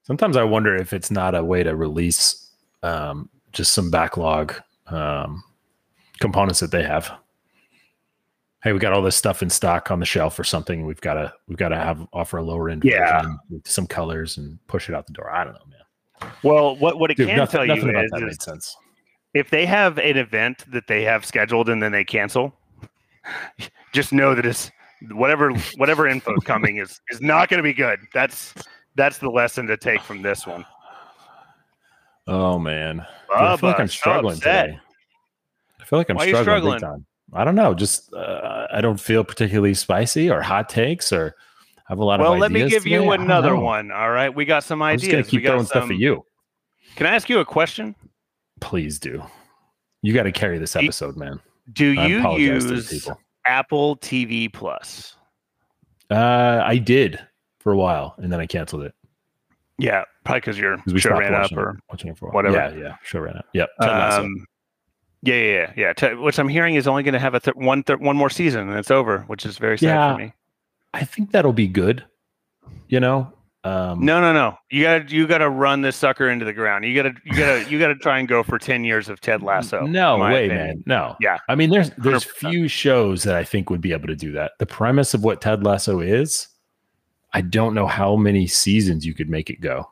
[0.03, 4.55] Sometimes I wonder if it's not a way to release um, just some backlog
[4.87, 5.43] um,
[6.19, 7.11] components that they have.
[8.63, 10.85] Hey, we got all this stuff in stock on the shelf or something.
[10.85, 13.21] We've got to we've got to have offer a lower end Yeah.
[13.21, 15.29] version with some colors and push it out the door.
[15.31, 16.31] I don't know, man.
[16.43, 18.75] Well, what what it Dude, can nothing, tell nothing you is, that made sense.
[19.33, 22.53] if they have an event that they have scheduled and then they cancel,
[23.93, 24.71] just know that it's
[25.11, 27.99] whatever whatever info is coming is is not going to be good.
[28.13, 28.53] That's
[28.95, 30.65] that's the lesson to take from this one.
[32.27, 33.05] Oh man, Dude,
[33.37, 34.79] I feel like I'm Bubba, so struggling today.
[35.81, 37.05] I feel like I'm you struggling, big time.
[37.33, 37.73] I don't know.
[37.73, 41.35] Just uh, I don't feel particularly spicy or hot takes or
[41.87, 42.33] have a lot Well, of.
[42.33, 42.95] Well, let me give today.
[43.03, 43.91] You another one.
[43.91, 45.01] All right, we got some I'm ideas.
[45.01, 46.23] just gonna We keep got throwing stuff some- at you.
[46.95, 47.95] Can I ask you a question?
[48.61, 49.23] Please do.
[50.01, 51.39] You got to carry this episode, man.
[51.71, 53.19] Do I you apologize to the use people.
[53.47, 55.15] Apple TV Plus?
[56.09, 57.19] Uh, I did
[57.59, 58.93] for a while, and then I canceled it
[59.77, 62.55] Yeah, probably because your because we show ran up or watching it for whatever.
[62.55, 63.45] Yeah, yeah, show ran up.
[63.53, 63.69] Yep.
[63.79, 64.45] Um,
[65.21, 65.73] yeah, yeah, yeah.
[65.75, 65.93] yeah.
[65.93, 68.29] Te- which I'm hearing is only going to have a th- one th- one more
[68.29, 70.13] season and it's over, which is very sad Yeah.
[70.13, 70.33] for me.
[70.93, 72.03] I think that'll be good.
[72.87, 73.31] You know.
[73.65, 74.57] Um, No, no, no.
[74.71, 76.85] You got to you got to run this sucker into the ground.
[76.85, 79.09] You got to you got to you got to try and go for 10 years
[79.09, 79.85] of Ted Lasso.
[79.85, 80.67] No way, opinion.
[80.67, 80.83] man.
[80.85, 81.15] No.
[81.19, 81.39] Yeah.
[81.49, 82.29] I mean, there's there's 100%.
[82.51, 84.53] few shows that I think would be able to do that.
[84.59, 86.47] The premise of what Ted Lasso is,
[87.33, 89.89] I don't know how many seasons you could make it go.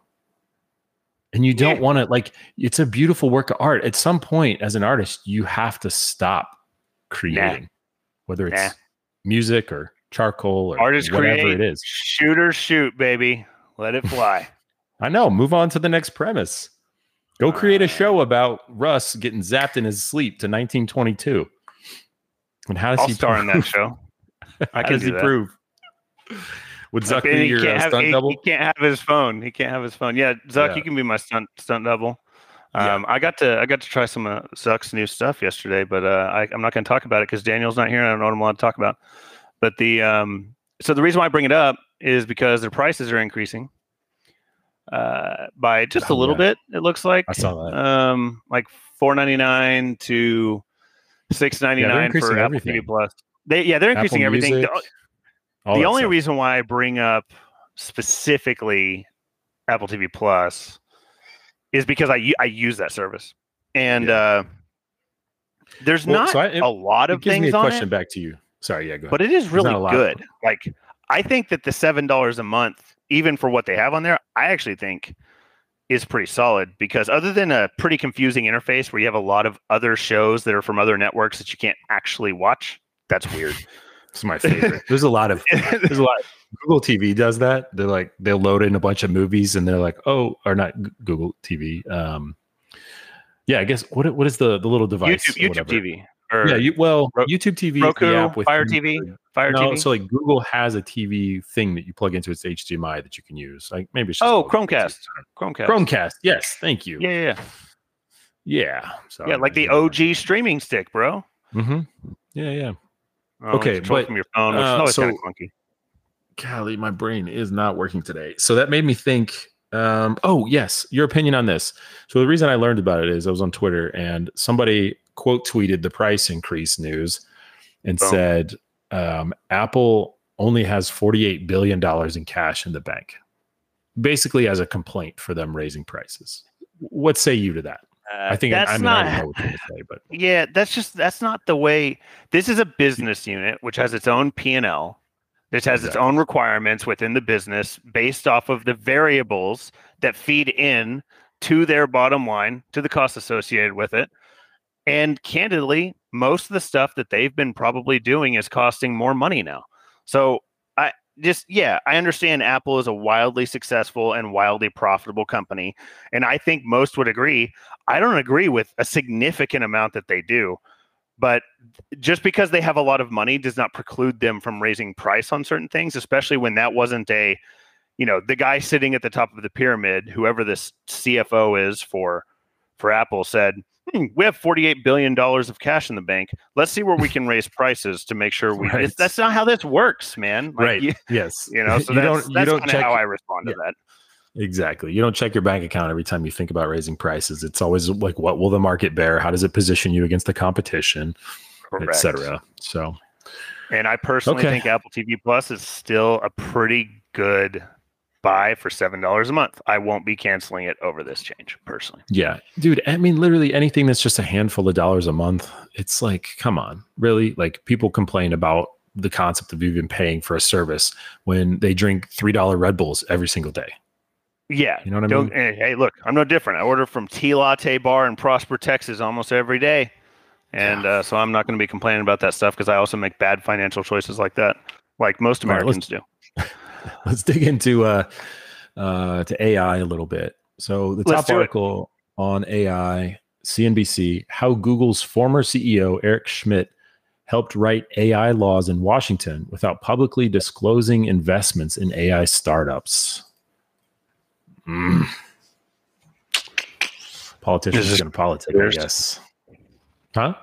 [1.34, 1.82] And you don't Yeah.
[1.82, 3.84] want to like it's a beautiful work of art.
[3.84, 6.50] At some point, as an artist, you have to stop
[7.10, 7.68] creating,
[8.28, 8.70] whether it's Nah.
[9.26, 11.82] music or charcoal or Artists whatever create, it is.
[11.84, 13.46] shoot or shoot, baby.
[13.78, 14.48] Let it fly.
[15.02, 15.30] I know.
[15.30, 16.70] Move on to the next premise.
[17.40, 21.48] Go create a show about Russ getting zapped in his sleep to 1922.
[22.70, 23.98] And how does I'll he star in that show.
[24.74, 25.22] I can does do he that.
[25.22, 25.50] prove?
[26.94, 28.30] Would Zuck And be your uh, have- stunt he- double?
[28.32, 29.42] He can't have his phone.
[29.42, 30.16] He can't have his phone.
[30.16, 30.76] Yeah, Zuck, Yeah.
[30.76, 32.20] you can be my stunt stunt double.
[32.74, 32.96] Yeah.
[32.96, 36.04] Um, I got to I got to try some uh, Zuck's new stuff yesterday, but
[36.04, 38.00] uh, I, I'm not going to talk about it because Daniel's not here.
[38.00, 38.98] and I don't know what I'm allowed to talk about.
[39.62, 43.12] But the um, so the reason why I bring it up is because their prices
[43.12, 43.70] are increasing
[44.92, 46.54] uh, by just a Oh, little yeah.
[46.54, 46.58] bit.
[46.74, 47.78] It looks like I saw that.
[47.78, 48.66] um, like
[49.02, 50.64] 4.99 to
[51.34, 52.60] 6.99 Yeah, for increasing Apple.
[52.60, 53.12] TV Plus.
[53.46, 54.54] They yeah they're increasing Apple everything.
[54.56, 54.70] Music,
[55.66, 56.12] The- the only stuff.
[56.12, 57.26] reason why I bring up
[57.76, 59.06] specifically
[59.68, 60.80] Apple TV Plus
[61.74, 63.34] is because I I use that service,
[63.76, 64.14] and Yeah.
[64.16, 64.44] uh,
[65.84, 67.64] There's Well, not so I- it- a lot It of gives me things a on
[67.66, 68.38] question it, back to you.
[68.62, 69.10] Sorry, yeah, go ahead.
[69.12, 70.24] but it is really a good.
[70.44, 70.60] Like
[71.10, 74.20] I think that the seven dollars a month, even for what they have on there,
[74.36, 75.16] I actually think
[75.90, 79.46] is pretty solid because other than a pretty confusing interface where you have a lot
[79.46, 83.56] of other shows that are from other networks that you can't actually watch, that's weird.
[84.12, 84.82] It's my favorite.
[84.90, 86.16] There's a lot of there's a lot.
[86.62, 87.70] Google TV does that.
[87.76, 90.74] They're like they'll load in a bunch of movies and they're like, oh, or not
[91.04, 91.88] Google TV.
[91.92, 92.36] Um,
[93.46, 95.24] yeah, I guess what what is the the little device?
[95.24, 95.66] YouTube, YouTube?
[95.68, 98.98] TV or Yeah, you, well, Ro- YouTube TV, Roku, app with Fire TV,
[99.34, 99.80] Fire No, TV.
[99.80, 103.24] so like Google has a TV thing that you plug into its HDMI that you
[103.24, 103.70] can use.
[103.72, 105.00] Like maybe it's oh, Chromecast.
[105.38, 105.68] Chromecast.
[105.68, 106.14] Chromecast.
[106.24, 106.98] Yes, thank you.
[107.00, 107.42] Yeah, yeah, yeah.
[108.46, 108.92] Yeah.
[109.10, 111.24] So yeah, like the OG streaming stick, bro.
[111.54, 111.80] Mm-hmm.
[112.34, 112.72] Yeah, yeah.
[113.44, 115.50] Oh, Okay, but, from your phone, which uh, is so- kind of clunky.
[116.42, 118.36] golly, my brain is not working today.
[118.38, 119.48] So that made me think.
[119.74, 121.74] Um, oh yes, your opinion on this.
[122.08, 125.46] So the reason I learned about it is I was on Twitter and somebody quote
[125.46, 127.26] tweeted the price increase news
[127.84, 128.10] and Boom.
[128.10, 128.54] said
[128.92, 133.16] um, Apple only has forty eight billion dollars in cash in the bank,
[134.00, 136.44] basically as a complaint for them raising prices.
[136.80, 137.82] What say you to that?
[138.14, 139.06] I think I, that's I mean not.
[139.06, 142.00] I know what to say, but Yeah, that's just that's not the way.
[142.32, 145.02] This is a business unit which has its own P and L.
[145.52, 150.50] This has its own requirements within the business based off of the variables that feed
[150.50, 151.02] in
[151.42, 154.10] to their bottom line, to the cost associated with it.
[154.86, 159.44] And candidly, most of the stuff that they've been probably doing is costing more money
[159.44, 159.64] now.
[160.06, 160.40] So
[160.78, 165.76] I just yeah, I understand Apple is a wildly successful and wildly profitable company.
[166.12, 167.54] And I think most would agree.
[167.88, 170.58] I don't agree with a significant amount that they do.
[171.20, 171.44] But
[172.00, 175.32] just because they have a lot of money does not preclude them from raising price
[175.32, 177.40] on certain things, especially when that wasn't a,
[177.98, 181.82] you know, the guy sitting at the top of the pyramid, whoever this CFO is
[181.82, 182.24] for
[182.78, 183.56] for Apple said,
[183.92, 186.30] "Hmm, we have 48 billion dollars of cash in the bank.
[186.56, 188.84] Let's see where we can raise prices to make sure we Right.
[188.84, 190.48] it's, that's not how this works, man.
[190.56, 190.82] Like, right.
[190.82, 191.50] You, yes.
[191.52, 193.74] you know, so you that's, don't you that's check how I respond to that.
[194.38, 194.94] Exactly.
[194.94, 197.44] You don't check your bank account every time you think about raising prices.
[197.44, 199.20] It's always like, what will the market bear?
[199.20, 201.16] How does it position you against the competition,
[201.82, 202.42] etc.
[202.62, 202.96] So,
[203.72, 204.52] And I personally Okay.
[204.52, 207.64] think Apple TV Plus is still a pretty good
[208.22, 209.60] buy for seven dollars a month.
[209.68, 212.04] I won't be canceling it over this change personally.
[212.10, 212.82] yeah, dude.
[212.88, 215.50] I mean, literally anything that's just a handful of dollars a month.
[215.76, 217.34] It's like, come on, really?
[217.36, 220.94] Like people complain about the concept of even paying for a service
[221.26, 223.72] when they drink three dollar Red Bulls every single day.
[224.50, 224.80] Yeah.
[224.86, 225.34] You know what I mean?
[225.34, 226.60] eh, hey, look, I'm no different.
[226.60, 229.92] I order from Tea Latte Bar in Prosper, Texas, almost every day,
[230.54, 232.98] and uh, so I'm not going to be complaining about that stuff because I also
[232.98, 234.56] make bad financial choices like that,
[235.00, 236.00] like most All right, Americans do.
[237.06, 238.04] Let's dig into uh,
[238.78, 240.36] uh, to AI a little bit.
[240.60, 241.36] So the top do it.
[241.38, 246.70] article on AI, CNBC, how Google's former CEO Eric Schmidt
[247.26, 253.24] helped write AI laws in Washington without publicly disclosing investments in AI startups.
[254.68, 255.06] Mm.
[257.42, 259.20] Politicians This is going to politic, I guess.
[260.14, 260.34] Huh?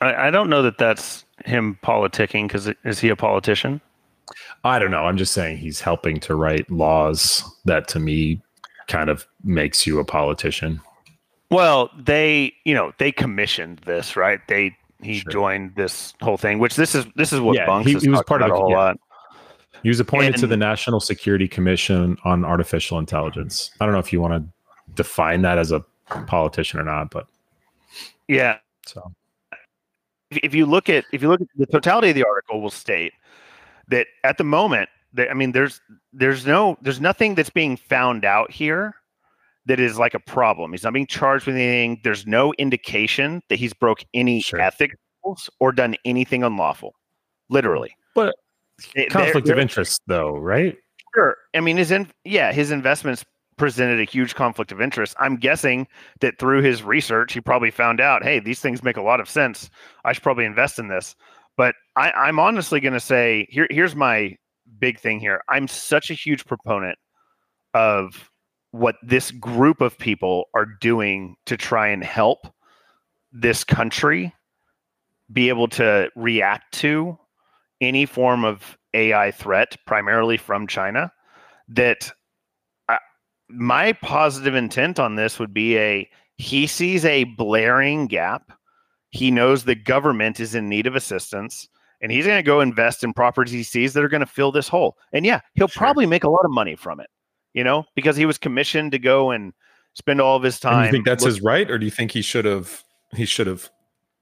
[0.00, 3.80] I, I don't know that that's him politicking because is he a politician?
[4.62, 5.04] I don't know.
[5.04, 8.40] I'm just saying he's helping to write laws that to me
[8.86, 10.80] kind of makes you a politician.
[11.50, 14.40] Well, they, you know, they commissioned this, right?
[14.46, 15.32] They he Sure.
[15.32, 18.10] joined this whole thing, which this is this is what Yeah, Bunks he- has he
[18.10, 18.76] was part of about a whole yeah.
[18.76, 18.96] lot.
[19.82, 23.70] He was appointed to the National Security Commission on Artificial Intelligence.
[23.80, 25.84] I don't know if you want to define that as a
[26.26, 27.26] politician or not, but
[28.28, 29.12] Yeah, so
[30.30, 32.70] if, if you look at if you look at the totality of the article, will
[32.70, 33.12] state
[33.88, 35.80] that at the moment, that I mean, there's
[36.12, 38.94] there's no there's nothing that's being found out here
[39.66, 40.72] that is like a problem.
[40.72, 42.00] He's not being charged with anything.
[42.02, 44.60] There's no indication that he's broke any Sure.
[44.60, 46.94] ethics rules or done anything unlawful.
[47.50, 48.34] Literally, But
[48.94, 50.76] It- conflict of interest, though, right?
[51.14, 51.36] Sure.
[51.54, 53.24] I mean, his in, yeah, his investments
[53.56, 55.14] presented a huge conflict of interest.
[55.18, 55.86] I'm guessing
[56.20, 59.28] that through his research, he probably found out, hey, these things make a lot of
[59.28, 59.70] sense.
[60.04, 61.14] I should probably invest in this.
[61.56, 64.36] But I, I'm honestly going to say, here, here's my
[64.78, 65.42] big thing here.
[65.48, 66.98] I'm such a huge proponent
[67.74, 68.30] of
[68.70, 72.46] what this group of people are doing to try and help
[73.32, 74.32] this country
[75.32, 77.18] be able to react to
[77.80, 81.12] any form of AI threat, primarily from China,
[81.68, 82.10] that
[82.88, 82.98] I,
[83.48, 88.52] my positive intent on this would be a he sees a blaring gap.
[89.10, 91.68] He knows the government is in need of assistance,
[92.00, 94.52] and he's going to go invest in properties he sees that are going to fill
[94.52, 94.96] this hole.
[95.12, 95.80] And yeah, he'll Sure.
[95.80, 97.08] probably make a lot of money from it,
[97.52, 99.52] you know, because he was commissioned to go and
[99.94, 100.84] spend all of his And time.
[100.86, 102.82] you think that's look- his right, or do you think he should have
[103.14, 103.68] he should have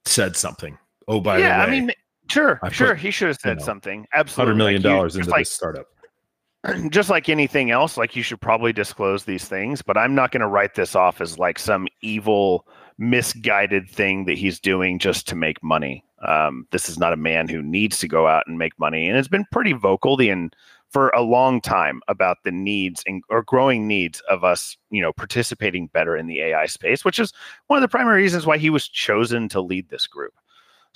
[0.06, 0.78] said something.
[1.06, 1.92] Oh, by yeah, the way, I mean,
[2.30, 4.06] sure, I sure, put, he should have said know, something.
[4.14, 5.86] Absolutely, hundred million Like, you- into like, this startup.
[6.90, 10.40] just like anything else, like you should probably disclose these things, but I'm not going
[10.40, 12.66] to write this off as like some evil,
[12.98, 16.04] misguided thing that he's doing just to make money.
[16.26, 19.16] Um, this is not a man who needs to go out and make money, and
[19.16, 20.54] it's been pretty vocal the and
[20.90, 25.12] for a long time about the needs and or growing needs of us, you know,
[25.12, 27.32] participating better in the AI space, which is
[27.66, 30.32] one of the primary reasons why he was chosen to lead this group.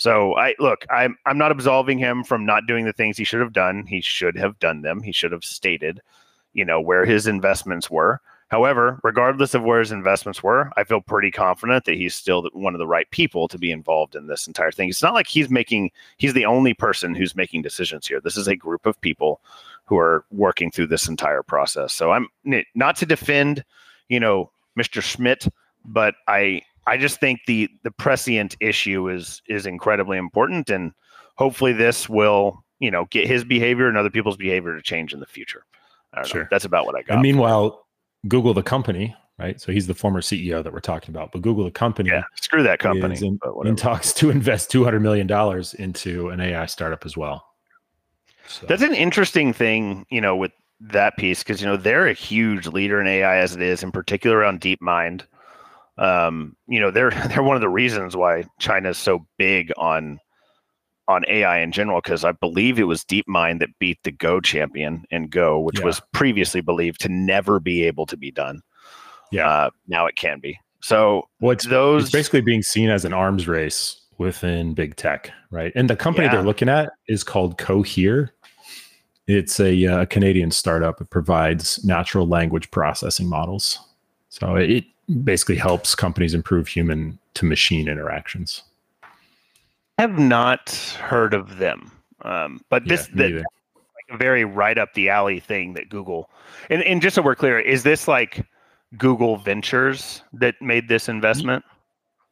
[0.03, 3.39] So I look, I'm I'm not absolving him from not doing the things he should
[3.39, 3.87] have done.
[3.87, 5.01] He should have done them.
[5.01, 6.01] He should have stated,
[6.55, 8.21] you know, where his investments were.
[8.49, 12.75] However, regardless of where his investments were, I feel pretty confident that he's still one
[12.75, 14.89] of the right people to be involved in this entire thing.
[14.89, 18.21] It's not like he's making he's the only person who's making decisions here.
[18.21, 19.41] This is a group of people
[19.85, 21.93] who are working through this entire process.
[21.93, 22.27] So I'm
[22.75, 23.65] not to defend,
[24.09, 25.01] you know, Mr.
[25.01, 25.47] Schmidt,
[25.85, 30.93] but I I just think the the prescient issue is is incredibly important, and
[31.37, 35.21] hopefully this will you know get his behavior and other people's behavior to change in
[35.21, 35.65] the future.
[36.15, 36.29] Don't know.
[36.29, 36.49] Sure.
[36.51, 37.15] That's about what I got.
[37.15, 37.87] And meanwhile,
[38.29, 39.61] Google the company, right?
[39.61, 42.63] So he's the former CEO that we're talking about, but Google the company yeah, screw
[42.63, 43.17] that company.
[43.25, 47.47] in, in talks to invest two hundred million dollars into an AI startup as well.
[48.49, 52.13] So, That's an interesting thing, you know, with that piece because you know they're a
[52.13, 55.23] huge leader in AI as it is, in particular around DeepMind.
[56.03, 60.19] Um, you know, they're they're one of the reasons why China is so big on
[61.09, 65.05] on AI in general because I believe it was DeepMind that beat the Go champion
[65.11, 65.85] in Go, which Yeah.
[65.87, 68.63] was previously believed to never be able to be done.
[69.33, 69.49] Yeah.
[69.49, 70.59] uh, now it can be.
[70.81, 75.31] So well, it's, those it's basically being seen as an arms race within big tech,
[75.51, 75.73] right?
[75.75, 76.33] And the company Yeah.
[76.37, 78.33] they're looking at is called Cohere.
[79.27, 81.01] It's a uh, Canadian startup.
[81.01, 83.79] It provides natural language processing models.
[84.29, 84.85] So it
[85.25, 88.63] basically helps companies improve human to machine interactions.
[89.99, 91.93] I have not heard of them.
[92.23, 93.45] Um, but this Yeah, the, like
[94.11, 96.31] a very right up the alley thing that Google
[96.71, 98.47] and, and just so we're clear, is this like
[98.97, 101.65] Google Ventures that made this investment?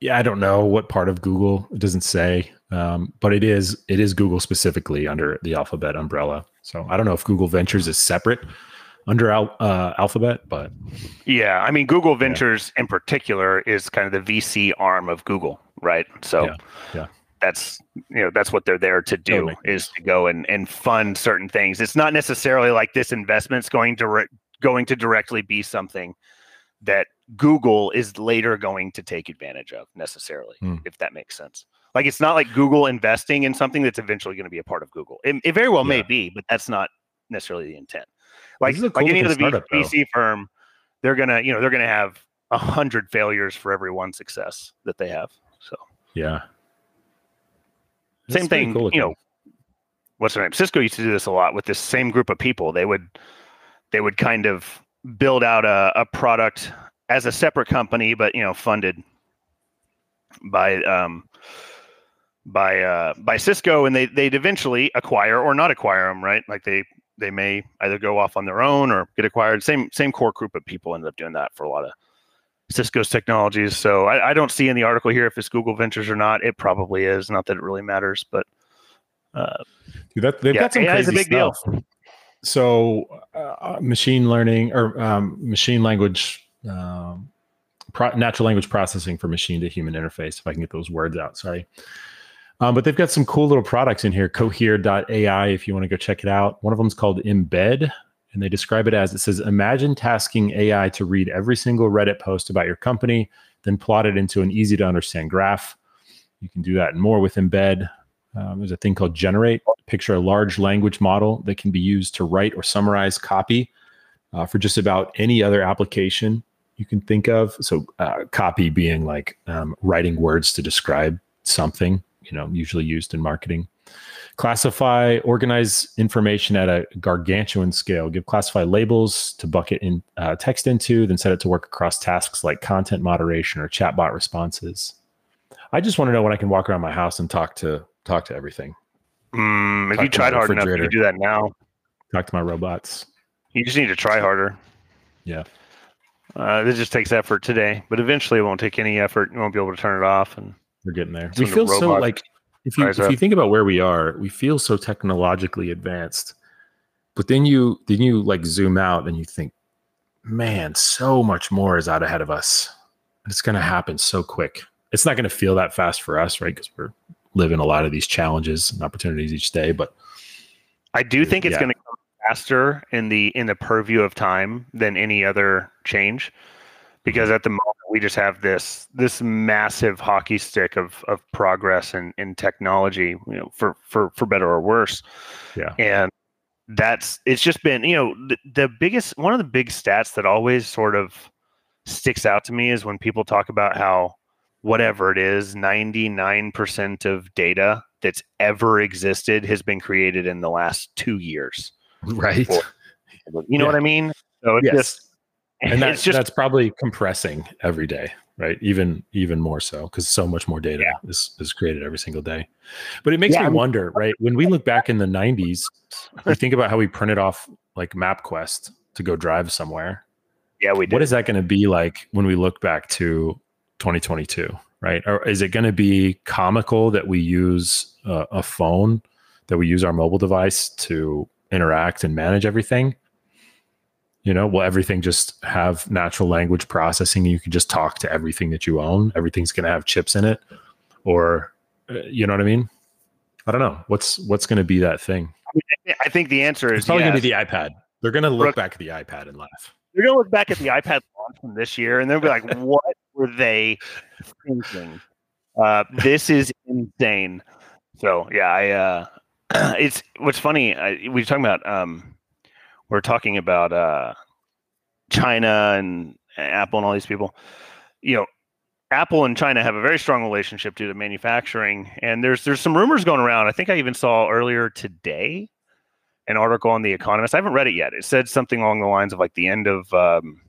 [0.01, 1.69] yeah, I don't know what part of Google.
[1.73, 6.45] It doesn't say, um, but it is it is Google specifically under the Alphabet umbrella.
[6.63, 8.41] So I don't know if Google Ventures is separate
[9.11, 10.71] under Al, uh, Alphabet, but
[11.27, 15.61] Yeah, I mean Google Ventures in particular is kind of the VC arm of Google,
[15.83, 16.07] right?
[16.23, 16.57] So Yeah,
[16.95, 17.07] yeah.
[17.41, 21.19] that's you know that's what they're there to do is to go and, and fund
[21.19, 21.81] certain things.
[21.81, 24.27] It's not necessarily like this investment's going to
[24.63, 26.15] going to directly be something
[26.83, 30.77] that Google is later going to take advantage of necessarily, Hmm.
[30.85, 31.67] if that makes sense.
[31.95, 34.83] Like it's not like Google investing in something that's eventually going to be a part
[34.85, 35.19] of Google.
[35.25, 36.89] It, it very well may be, but that's not
[37.29, 38.05] necessarily the intent.
[38.61, 39.79] Like, a like any other V- startup, though.
[39.79, 40.49] VC firm,
[41.03, 44.99] they're gonna you know they're gonna have a hundred failures for every one success that
[44.99, 45.31] they have.
[45.61, 45.77] So
[46.15, 46.43] yeah.
[48.29, 49.15] same thing, cool you know.
[50.19, 50.53] What's their name?
[50.53, 52.73] Cisco used to do this a lot with this same group of people.
[52.73, 53.09] They would
[53.91, 54.83] they would kind of
[55.17, 56.73] build out a, a product
[57.09, 59.03] as a separate company, but you know, funded
[60.51, 61.25] by um
[62.45, 66.45] by uh by Cisco, and they they'd eventually acquire or not acquire them, right?
[66.49, 66.85] Like they
[67.21, 69.63] they may either go off on their own or get acquired.
[69.63, 71.93] Same same core group of people ended up doing that for a lot of
[72.71, 73.77] Cisco's technologies.
[73.77, 76.43] So I, I don't see in the article here if it's Google Ventures or not.
[76.43, 77.31] It probably is.
[77.31, 78.47] Not that it really matters, but
[79.35, 79.63] uh,
[80.15, 81.55] Dude, that, they've Yeah, got some AI crazy big deal.
[81.55, 81.83] stuff.
[82.43, 87.31] So, uh, machine learning or um, machine language, um,
[87.93, 90.39] pro- natural language processing for machine to human interface.
[90.39, 91.67] If I can get those words out, sorry.
[92.61, 94.29] Um, but they've got some cool little products in here.
[94.29, 96.63] Cohere.ai, if you want to go check it out.
[96.63, 97.91] One of them is called Embed,
[98.33, 102.19] and they describe it as it says, Imagine tasking AI to read every single Reddit
[102.21, 103.31] post about your company,
[103.63, 105.77] then plot it into an easy to understand graph.
[106.41, 107.89] You can do that and more with Embed.
[108.37, 109.63] Um, there's a thing called Generate.
[109.87, 113.71] Picture a large language model that can be used to write or summarize copy
[114.33, 116.43] uh, for just about any other application
[116.77, 117.57] you can think of.
[117.61, 123.15] So, uh, copy being like um, writing words to describe something, you know, usually used
[123.15, 123.69] in marketing.
[124.37, 128.09] Classify, organize information at a gargantuan scale.
[128.09, 131.99] Give classify labels to bucket in uh, text into, then set it to work across
[131.99, 134.95] tasks like content moderation or chatbot responses.
[135.73, 137.85] I just want to know when I can walk around my house and talk to
[138.05, 138.75] talk to everything.
[139.35, 141.53] mm, if Talk you tried hard enough, you could do that now.
[142.13, 143.07] Talk to my robots.
[143.53, 144.57] You just need to try harder.
[145.25, 145.45] Yeah.
[146.37, 149.33] Uh, this just takes effort today, but eventually it won't take any effort.
[149.33, 150.39] You won't be able to turn it off.
[150.39, 150.55] And
[150.85, 151.27] We're getting there.
[151.27, 152.23] It's we the feel so like
[152.65, 156.35] if you if you think about where we are, we feel so technologically advanced.
[157.15, 159.53] But then you then you like zoom out and you think,
[160.25, 162.69] man, so much more is out ahead of us.
[163.27, 164.63] It's going to happen so quick.
[164.93, 166.55] it's not going to feel that fast for us, right?
[166.55, 166.93] Because we're
[167.35, 169.71] living a lot of these challenges and opportunities each day.
[169.73, 169.95] But
[170.95, 171.61] I do think it's Yeah.
[171.61, 171.95] going to come
[172.27, 176.33] faster in the in the purview of time than any other change,
[177.05, 177.35] because mm-hmm.
[177.37, 182.13] at the moment we just have this this massive hockey stick of of progress and
[182.19, 185.03] in, technology, you know, for for for better or worse.
[185.57, 185.75] Yeah.
[185.79, 186.11] and
[186.77, 190.25] that's it's just been you know the, the biggest one of the big stats that
[190.25, 191.31] always sort of
[191.85, 194.15] sticks out to me is when people talk about how
[194.63, 200.95] whatever it is 99% of data that's ever existed has been created in the last
[200.95, 201.73] two years
[202.05, 202.63] right, Or-
[203.49, 203.67] you know Yeah.
[203.67, 204.13] what i mean
[204.45, 204.75] so it's Yes.
[204.77, 205.10] just
[205.63, 208.59] and that's just that's probably compressing every day, right?
[208.61, 212.49] Even even more so because so much more data is is created every single day.
[213.05, 214.15] But it makes Yeah, me I mean- wonder, right?
[214.19, 215.65] When we look back in the '90s,
[216.25, 220.05] we think about how we printed off like MapQuest to go drive somewhere.
[220.61, 223.41] yeah we did What is that going to be like when we look back to
[223.79, 224.49] 2022,
[224.81, 225.03] right?
[225.07, 229.01] Or is it going to be comical that we use uh, a phone,
[229.47, 232.95] that we use our mobile device to interact and manage everything?
[234.23, 237.25] You know, will everything just have natural language processing?
[237.25, 239.13] You can just talk to everything that you own.
[239.17, 240.41] Everything's going to have chips in it,
[241.05, 241.53] or
[241.89, 242.69] uh, you know what I mean?
[243.47, 243.83] I don't know.
[243.89, 245.33] What's what's going to be that thing?
[246.05, 247.11] i think the answer is It's probably yes.
[247.11, 247.71] going to be the iPad.
[248.03, 249.75] They're going to look Brooke- back at the iPad and laugh.
[249.95, 252.45] They're gonna look back at the iPad launch from this year and they'll be like,
[252.59, 253.79] "What were they
[254.47, 255.01] thinking?
[255.61, 257.43] Uh, this is insane."
[257.99, 259.07] So yeah, I uh,
[259.81, 260.77] it's what's funny.
[260.77, 262.10] I, we were talking about um,
[262.91, 264.15] we're talking about uh,
[265.11, 267.35] China and Apple and all these people.
[268.03, 268.27] You know,
[268.91, 272.77] Apple and China have a very strong relationship due to manufacturing, and there's there's some
[272.77, 273.47] rumors going around.
[273.47, 275.49] I think I even saw earlier today
[276.27, 277.35] an article on the Economist.
[277.35, 277.93] I haven't read it yet.
[277.93, 280.41] It said something along the lines of like the end of um,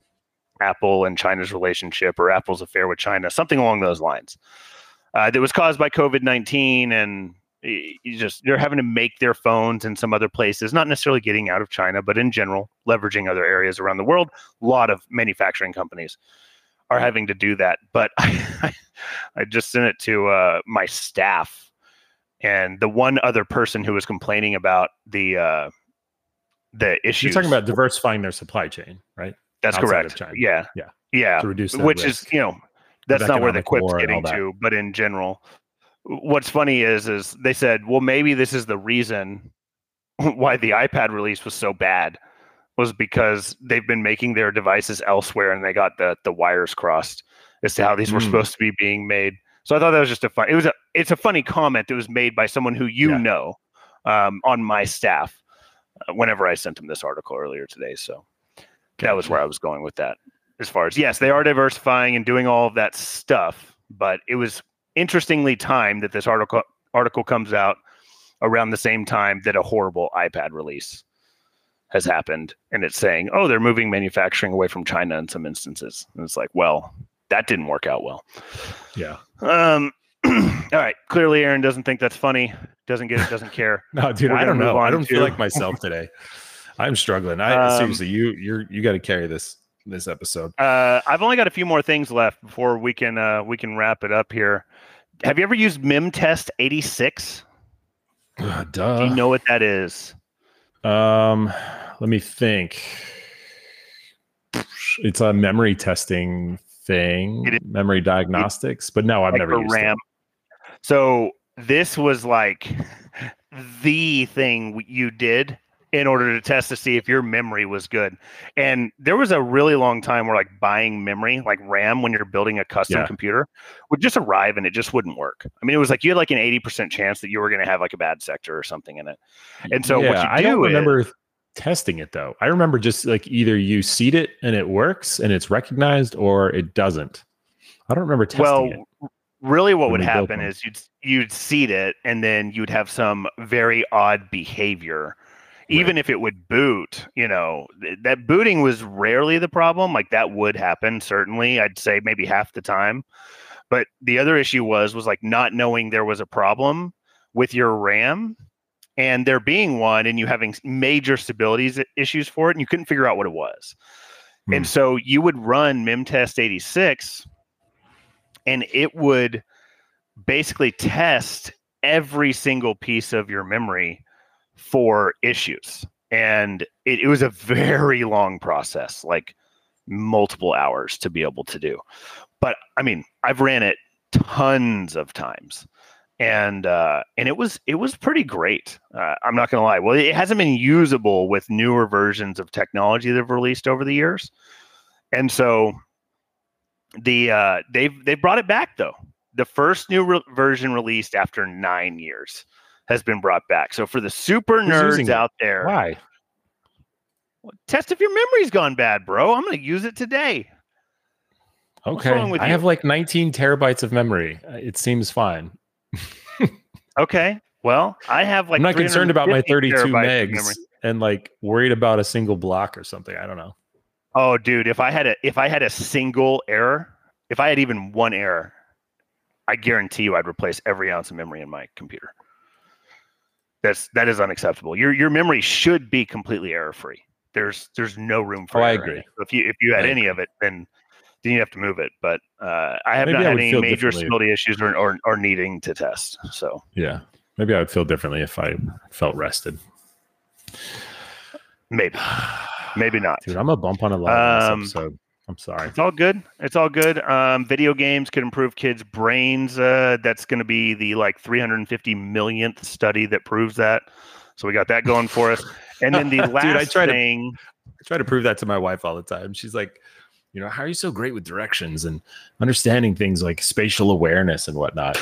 [0.60, 4.36] Apple and China's relationship or Apple's affair with China, something along those lines.
[5.14, 9.18] Uh, that was caused by COVID nineteen, and y- you just they're having to make
[9.20, 12.70] their phones in some other places, not necessarily getting out of China, but in general
[12.88, 14.28] leveraging other areas around the world.
[14.62, 16.18] A lot of manufacturing companies
[16.90, 17.78] are having to do that.
[17.92, 18.74] But I,
[19.36, 21.70] I just sent it to uh, my staff,
[22.40, 25.70] and the one other person who was complaining about the uh,
[26.72, 27.34] the issues.
[27.34, 29.34] You're talking about diversifying their supply chain, right?
[29.62, 30.34] that's outside correct.
[30.36, 30.88] Yeah, Yeah.
[31.12, 31.40] yeah.
[31.40, 32.26] To reduce that Which risk.
[32.26, 32.56] is you know
[33.08, 35.42] that's not where the quip's war and all getting to, but in general,
[36.04, 39.50] what's funny is is they said, well, maybe this is the reason
[40.18, 42.18] why the iPad release was so bad
[42.78, 47.22] was because they've been making their devices elsewhere and they got the the wires crossed
[47.62, 48.24] as to how these were Mm.
[48.24, 49.34] supposed to be being made.
[49.64, 50.48] So I thought that was just a fun.
[50.48, 53.18] It was a it's a funny comment that was made by someone who you Yeah.
[53.18, 53.54] know
[54.04, 55.38] um, on my staff.
[56.08, 58.24] Uh, whenever I sent him this article earlier today, so
[58.98, 60.16] that was where I was going with that.
[60.58, 64.36] As far as yes, they are diversifying and doing all of that stuff, but it
[64.36, 64.62] was
[64.96, 66.62] interestingly timed that this article
[66.94, 67.76] article comes out
[68.42, 71.04] around the same time that a horrible iPad release
[71.88, 76.06] has happened, and it's saying, "Oh, they're moving manufacturing away from China in some instances."
[76.14, 76.94] And it's like, well,
[77.28, 78.24] that didn't work out well.
[78.96, 79.16] Yeah.
[79.40, 79.92] Um,
[80.24, 80.32] all
[80.72, 82.52] right, clearly Aaron doesn't think that's funny.
[82.86, 83.30] Doesn't get it.
[83.30, 83.84] Doesn't care.
[83.92, 84.78] No, dude, I don't know.
[84.78, 86.08] I don't feel like myself today.
[86.78, 87.40] I'm struggling.
[87.40, 90.52] I Um, seriously, you you're you got to carry this this episode.
[90.58, 93.76] Uh, I've only got a few more things left before we can uh, we can
[93.76, 94.64] wrap it up here.
[95.24, 97.44] Have you ever used MemTest 86?
[98.38, 100.14] Ugh, Do you know what that is?
[100.84, 101.52] Um,
[102.00, 102.82] let me think.
[104.98, 108.90] It's a memory testing thing, It memory diagnostics.
[108.90, 109.96] But no, I've Like never used RAM.
[110.82, 112.68] So this was like
[113.82, 115.56] the thing you did
[115.92, 118.16] in order to test to see if your memory was good.
[118.56, 122.24] And there was a really long time where like buying memory, like RAM, when you're
[122.24, 123.06] building a custom Yeah.
[123.06, 123.46] computer,
[123.90, 125.46] would just arrive and it just wouldn't work.
[125.62, 127.60] I mean, it was like you had like an 80% chance that you were going
[127.62, 129.18] to have like a bad sector or something in it.
[129.70, 131.06] And so what you I don't is- remember
[131.54, 132.34] testing it though.
[132.40, 136.48] I remember just like either you seed it and it works and it's recognized, or
[136.50, 137.22] it doesn't.
[137.90, 138.78] I don't remember testing it.
[138.78, 139.10] well, it.
[139.42, 143.84] really what would happen is you'd you'd seed it and then you'd have some very
[143.92, 145.16] odd behavior
[145.72, 150.10] even if it would boot you know th- that booting was rarely the problem like
[150.10, 153.04] that would happen certainly i'd say maybe half the time.
[153.70, 156.92] But the other issue was was like not knowing there was a problem
[157.32, 158.36] with your ram
[158.98, 162.84] and there being one and you having major stability issues for it and you couldn't
[162.84, 163.74] figure out what it was.
[164.46, 164.54] Hmm.
[164.54, 167.26] and so you would run memtest 86
[168.46, 169.42] and it would
[170.26, 171.52] basically test
[171.82, 174.01] every single piece of your memory
[174.62, 175.84] for issues.
[176.10, 179.34] And it, it was a very long process, like
[179.86, 181.78] multiple hours to be able to do.
[182.40, 183.76] But I mean, I've ran it
[184.12, 185.66] tons of times
[186.22, 188.78] and uh, and it was it was pretty great.
[188.94, 189.80] Uh, I'm not gonna lie.
[189.80, 194.30] Well, it hasn't been usable with newer versions of technology they've released over the years,
[195.10, 195.72] and so
[197.02, 198.94] the uh, they've they brought it back though.
[199.34, 202.44] The first new re- version released after nine years
[202.92, 203.74] has been brought back.
[203.74, 205.96] So for the super Who's nerds out there, Why?
[207.66, 209.34] test if your memory's gone bad, bro.
[209.34, 210.48] I'm gonna use it today.
[211.84, 212.12] Okay.
[212.12, 214.38] I have like 19 terabytes of memory.
[214.48, 215.50] Uh, It seems fine.
[216.98, 217.40] Okay.
[217.62, 222.00] Well, I have like I'm not concerned about my 32 megs and like worried about
[222.00, 223.16] a single block or something.
[223.16, 223.54] I don't know.
[224.14, 226.94] Oh, dude, if I had a if I had a single error,
[227.30, 228.52] if I had even one error,
[229.48, 232.12] I guarantee you I'd replace every ounce of memory in my computer.
[233.62, 234.76] That's that is unacceptable.
[234.76, 237.02] Your your memory should be completely error free.
[237.32, 239.02] There's there's no room for Oh, I agree.
[239.16, 240.66] So if you if you had I any of it, then
[241.22, 241.92] then you have to move it.
[242.02, 245.16] But uh, I have Maybe not I had any major stability issues or, or or
[245.16, 246.18] needing to test.
[246.32, 247.00] So Yeah.
[247.38, 248.56] Maybe I would feel differently if I
[248.90, 249.58] felt rested.
[251.70, 251.98] maybe
[252.76, 253.18] maybe not.
[253.24, 254.98] Dude, I'm a bump on a lot Um, episode.
[255.28, 255.68] I'm sorry.
[255.68, 256.22] It's all good.
[256.40, 256.98] It's all good.
[257.00, 259.58] Um, video games can improve kids' brains.
[259.58, 263.82] Uh, that's going to be the like 350 millionth study that proves that.
[264.36, 265.42] So we got that going for us.
[265.80, 267.32] And then the last Dude, I try to- thing,
[267.68, 269.32] I try to prove that to my wife all the time.
[269.32, 269.80] She's like,
[270.32, 272.00] you know, how are you so great with directions and
[272.40, 274.96] understanding things like spatial awareness and whatnot?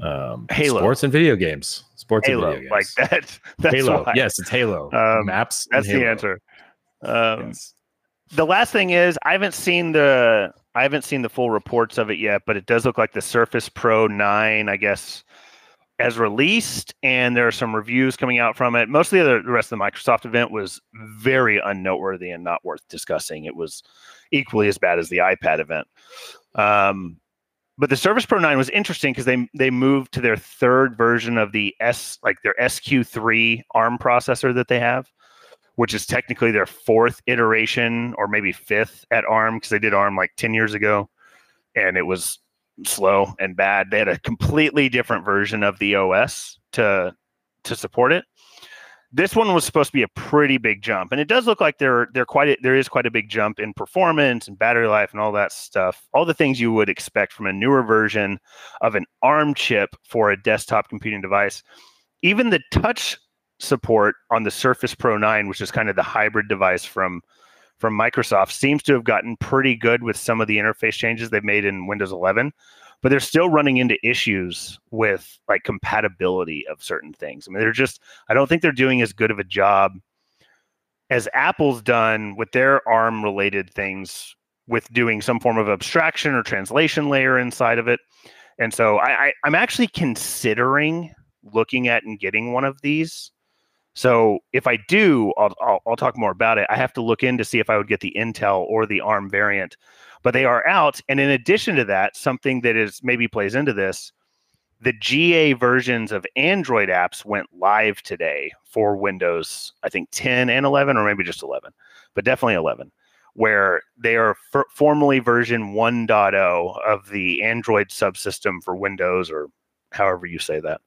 [0.00, 0.78] Um, Halo.
[0.80, 1.84] sports and video games.
[1.96, 3.38] Sports Halo, and video like that.
[3.58, 4.02] That's Halo.
[4.04, 4.12] why.
[4.16, 4.90] Yes, it's Halo.
[4.92, 5.66] Um, Maps.
[5.70, 6.40] That's the answer.
[7.02, 7.74] Um, Yes.
[8.32, 12.10] The last thing is I haven't seen the I haven't seen the full reports of
[12.10, 15.22] it yet, but it does look like the Surface Pro 9, I guess,
[15.98, 18.88] as released, and there are some reviews coming out from it.
[18.88, 20.80] Mostly the, the rest of the Microsoft event was
[21.18, 23.44] very unnoteworthy and not worth discussing.
[23.44, 23.82] It was
[24.30, 25.86] equally as bad as the iPad event.
[26.54, 27.18] Um,
[27.76, 31.36] but the Surface Pro 9 was interesting because they they moved to their third version
[31.36, 35.10] of the S like their SQ3 ARM processor that they have
[35.76, 40.16] which is technically their fourth iteration or maybe fifth at ARM because they did ARM
[40.16, 41.08] like 10 years ago
[41.74, 42.38] and it was
[42.84, 43.90] slow and bad.
[43.90, 47.14] They had a completely different version of the OS to
[47.64, 48.24] to support it.
[49.14, 51.78] This one was supposed to be a pretty big jump, and it does look like
[51.78, 55.12] there there quite a, there is quite a big jump in performance and battery life
[55.12, 56.06] and all that stuff.
[56.14, 58.38] All the things you would expect from a newer version
[58.80, 61.62] of an ARM chip for a desktop computing device.
[62.22, 63.18] Even the touch
[63.62, 67.22] support on the Surface Pro 9, which is kind of the hybrid device from
[67.78, 71.42] from Microsoft, seems to have gotten pretty good with some of the interface changes they've
[71.42, 72.52] made in Windows 11,
[73.00, 77.48] but they're still running into issues with like compatibility of certain things.
[77.48, 79.92] I mean, they're just I don't think they're doing as good of a job
[81.10, 84.34] as Apple's done with their ARM related things
[84.68, 88.00] with doing some form of abstraction or translation layer inside of it.
[88.58, 91.12] And so I, I I'm actually considering
[91.52, 93.30] looking at and getting one of these.
[93.94, 96.66] So if I do, I'll, I'll, I'll talk more about it.
[96.70, 99.00] I have to look in to see if I would get the Intel or the
[99.00, 99.76] ARM variant,
[100.22, 101.00] but they are out.
[101.08, 104.12] And in addition to that, something that is maybe plays into this,
[104.80, 110.66] the GA versions of Android apps went live today for Windows, I think 10 and
[110.66, 111.72] 11, or maybe just 11,
[112.14, 112.90] but definitely 11,
[113.34, 114.36] where they are
[114.70, 119.48] formally version 1.0 of the Android subsystem for Windows, or
[119.92, 120.80] however you say that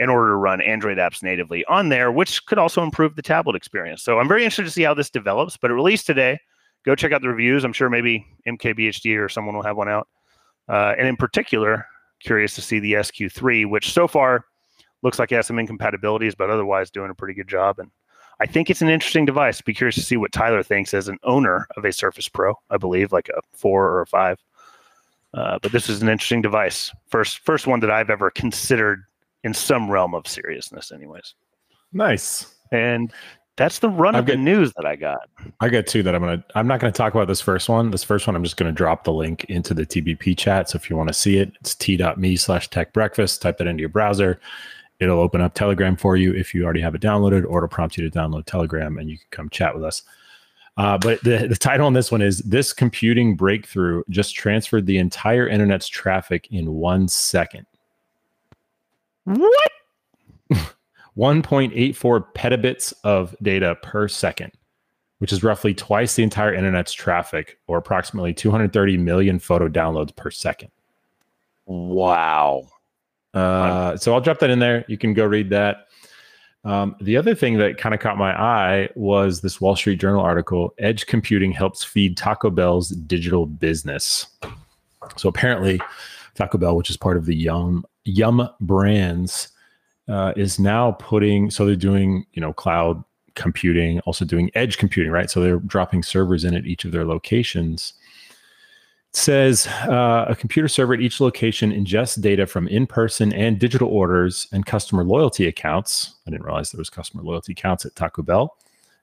[0.00, 3.54] in order to run Android apps natively on there, which could also improve the tablet
[3.54, 4.02] experience.
[4.02, 6.38] So I'm very interested to see how this develops, but it released today.
[6.86, 7.64] Go check out the reviews.
[7.64, 10.08] I'm sure maybe MKBHD or someone will have one out.
[10.70, 11.86] Uh, and in particular,
[12.18, 14.46] curious to see the SQ3, which so far
[15.02, 17.78] looks like it has some incompatibilities, but otherwise doing a pretty good job.
[17.78, 17.90] And
[18.40, 19.60] I think it's an interesting device.
[19.60, 22.78] Be curious to see what Tyler thinks as an owner of a Surface Pro, I
[22.78, 24.38] believe, like a four or a five.
[25.34, 26.90] Uh, but this is an interesting device.
[27.08, 29.04] First, first one that I've ever considered
[29.44, 31.34] in some realm of seriousness, anyways.
[31.92, 32.54] Nice.
[32.72, 33.12] And
[33.56, 35.28] that's the run I've of the news that I got.
[35.60, 36.42] I got two that I'm gonna.
[36.54, 37.90] I'm not gonna talk about this first one.
[37.90, 40.70] This first one, I'm just gonna drop the link into the TBP chat.
[40.70, 43.42] So if you want to see it, it's t.me slash tech breakfast.
[43.42, 44.40] Type that into your browser.
[44.98, 47.96] It'll open up Telegram for you if you already have it downloaded, or it'll prompt
[47.96, 50.02] you to download Telegram, and you can come chat with us.
[50.76, 54.98] Uh, but the, the title on this one is This Computing Breakthrough Just Transferred the
[54.98, 57.66] Entire Internet's Traffic in One Second.
[59.36, 59.70] What?
[61.16, 64.52] 1.84 petabits of data per second,
[65.18, 70.30] which is roughly twice the entire internet's traffic, or approximately 230 million photo downloads per
[70.30, 70.70] second.
[71.66, 72.68] Wow.
[73.32, 74.84] Uh, so I'll drop that in there.
[74.88, 75.86] You can go read that.
[76.64, 80.20] Um, the other thing that kind of caught my eye was this Wall Street Journal
[80.20, 84.26] article Edge computing helps feed Taco Bell's digital business.
[85.16, 85.80] So apparently,
[86.40, 89.48] Taco Bell, which is part of the Yum Yum Brands,
[90.08, 91.50] uh, is now putting.
[91.50, 95.30] So they're doing you know cloud computing, also doing edge computing, right?
[95.30, 97.92] So they're dropping servers in at each of their locations.
[99.10, 103.88] It says uh, a computer server at each location ingests data from in-person and digital
[103.88, 106.14] orders and customer loyalty accounts.
[106.26, 108.56] I didn't realize there was customer loyalty accounts at Taco Bell.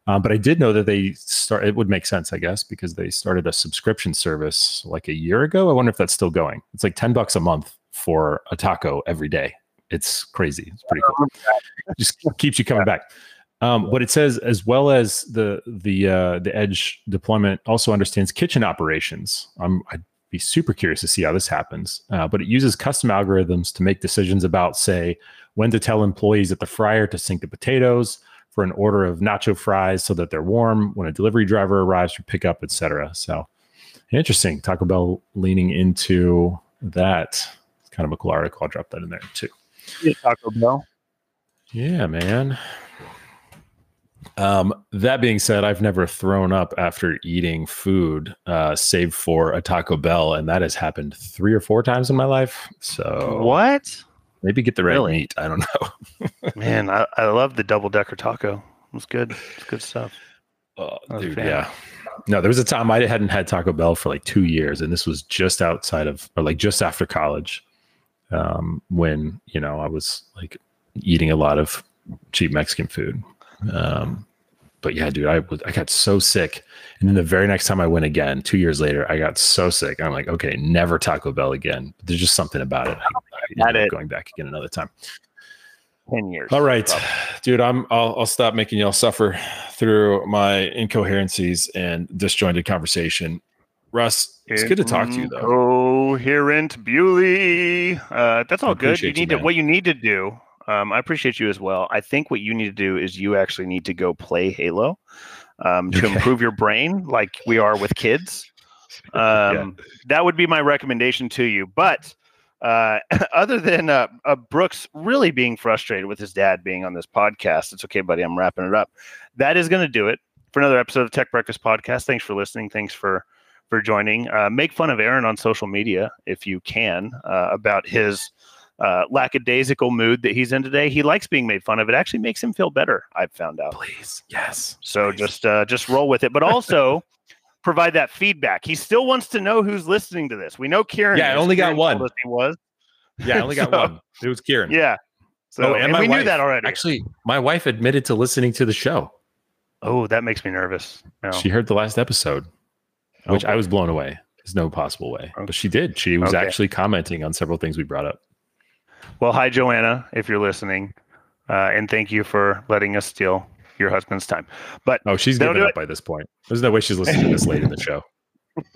[0.07, 1.65] Uh, but I did know that they start.
[1.65, 5.43] It would make sense, I guess, because they started a subscription service like a year
[5.43, 5.69] ago.
[5.69, 6.61] I wonder if that's still going.
[6.73, 9.53] It's like ten bucks a month for a taco every day.
[9.89, 10.71] It's crazy.
[10.73, 11.27] It's pretty cool.
[11.97, 13.11] Just keeps you coming back.
[13.59, 18.31] Um, but it says as well as the the uh, the edge deployment also understands
[18.31, 19.49] kitchen operations.
[19.59, 22.01] I'm, I'd be super curious to see how this happens.
[22.09, 25.17] Uh, but it uses custom algorithms to make decisions about, say,
[25.55, 28.19] when to tell employees at the fryer to sink the potatoes
[28.57, 32.13] for an order of nacho fries so that they're warm when a delivery driver arrives
[32.13, 33.11] for pickup, etc.
[33.13, 33.47] So
[34.11, 34.61] interesting.
[34.61, 37.47] Taco Bell leaning into that.
[37.81, 38.57] It's kind of a cool article.
[38.63, 39.49] I'll drop that in there too.
[40.01, 40.83] Yeah, Taco Bell.
[41.71, 42.57] Yeah, man.
[44.37, 49.61] Um, that being said, I've never thrown up after eating food, uh, save for a
[49.61, 52.67] Taco Bell, and that has happened three or four times in my life.
[52.79, 54.03] So What?
[54.43, 55.11] Maybe get the right Really?
[55.13, 55.33] meat.
[55.37, 56.29] I don't know.
[56.55, 58.55] Man, I, I love the double decker taco.
[58.55, 59.31] It was good.
[59.55, 60.13] It's good stuff.
[60.77, 61.71] Oh, I was a dude, yeah.
[62.27, 64.91] No, there was a time I hadn't had Taco Bell for like two years, and
[64.93, 67.63] this was just outside of, or like just after college,
[68.31, 70.57] um, when you know I was like
[70.95, 71.83] eating a lot of
[72.33, 73.23] cheap Mexican food.
[73.71, 74.25] Um,
[74.81, 76.63] but yeah, dude, I was I got so sick,
[76.99, 79.69] and then the very next time I went again, two years later, I got so
[79.69, 79.99] sick.
[79.99, 81.93] I'm like, okay, never Taco Bell again.
[82.03, 82.97] There's just something about it.
[82.97, 83.91] I, I ended Got up it.
[83.91, 84.89] going back again another time.
[86.09, 86.49] Ten years.
[86.51, 87.07] All right, Probably.
[87.41, 87.59] dude.
[87.59, 87.85] I'm.
[87.89, 89.37] I'll, I'll stop making y'all suffer
[89.71, 93.41] through my incoherencies and disjointed conversation.
[93.91, 95.39] Russ, it's good to talk to you though.
[95.41, 97.99] Coherent Bewley.
[98.09, 99.01] Uh, that's all good.
[99.01, 100.39] You, need to what you need to do.
[100.67, 101.87] Um, I appreciate you as well.
[101.91, 104.99] I think what you need to do is you actually need to go play Halo
[105.63, 106.13] um, to Okay.
[106.13, 108.49] improve your brain, like we are with kids.
[109.13, 111.67] Um, That would be my recommendation to you.
[111.67, 112.13] But
[112.61, 112.99] uh,
[113.33, 117.73] other than uh, uh, Brooks really being frustrated with his dad being on this podcast,
[117.73, 118.21] it's okay, buddy.
[118.21, 118.91] I'm wrapping it up.
[119.35, 120.19] That is going to do it
[120.51, 122.05] for another episode of Tech Breakfast Podcast.
[122.05, 122.69] Thanks for listening.
[122.69, 123.25] Thanks for
[123.69, 124.29] for joining.
[124.29, 128.31] Uh, make fun of Aaron on social media if you can uh, about his
[128.79, 130.89] uh, lackadaisical mood that he's in today.
[130.89, 131.89] He likes being made fun of.
[131.89, 133.03] It actually makes him feel better.
[133.15, 133.73] I've found out.
[133.73, 134.77] Please, yes.
[134.81, 135.17] So please.
[135.19, 137.03] just uh, just roll with it, but also
[137.63, 138.65] provide that feedback.
[138.65, 140.59] He still wants to know who's listening to this.
[140.59, 141.17] We know Kieran.
[141.17, 142.09] Yeah, I only got Kieran one.
[142.23, 142.55] He was.
[143.25, 143.99] yeah, I only got So- one.
[144.23, 144.71] It was Kieran.
[144.71, 144.97] Yeah.
[145.49, 146.67] So Oh, and, my we knew that already.
[146.67, 149.11] Actually, my wife admitted to listening to the show.
[149.81, 151.01] oh, that makes me nervous.
[151.23, 151.31] No.
[151.31, 152.45] She heard the last episode,
[153.25, 153.51] which Okay.
[153.51, 154.19] I was blown away.
[154.37, 155.97] There's no possible way, but she did.
[155.97, 156.45] She was Okay.
[156.45, 158.21] actually commenting on several things we brought up.
[159.19, 160.93] Well, hi Joanna, if you're listening,
[161.49, 163.47] uh, and thank you for letting us steal
[163.79, 164.45] your husband's time.
[164.85, 166.29] But Oh, she's given do up by this point.
[166.47, 168.03] There's no way she's listening to this late in the show.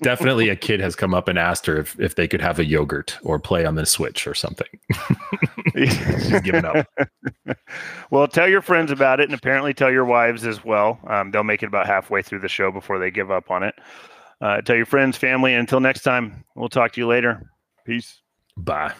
[0.01, 2.65] Definitely a kid has come up and asked her if, if they could have a
[2.65, 4.67] yogurt or play on the Switch or something.
[5.75, 6.87] She's given up.
[8.11, 10.99] well, tell your friends about it, and apparently tell your wives as well.
[11.07, 13.75] Um, they'll make it about halfway through the show before they give up on it.
[14.39, 17.49] Uh, tell your friends, family, and until next time, we'll talk to you later.
[17.85, 18.21] Peace.
[18.57, 18.93] Bye.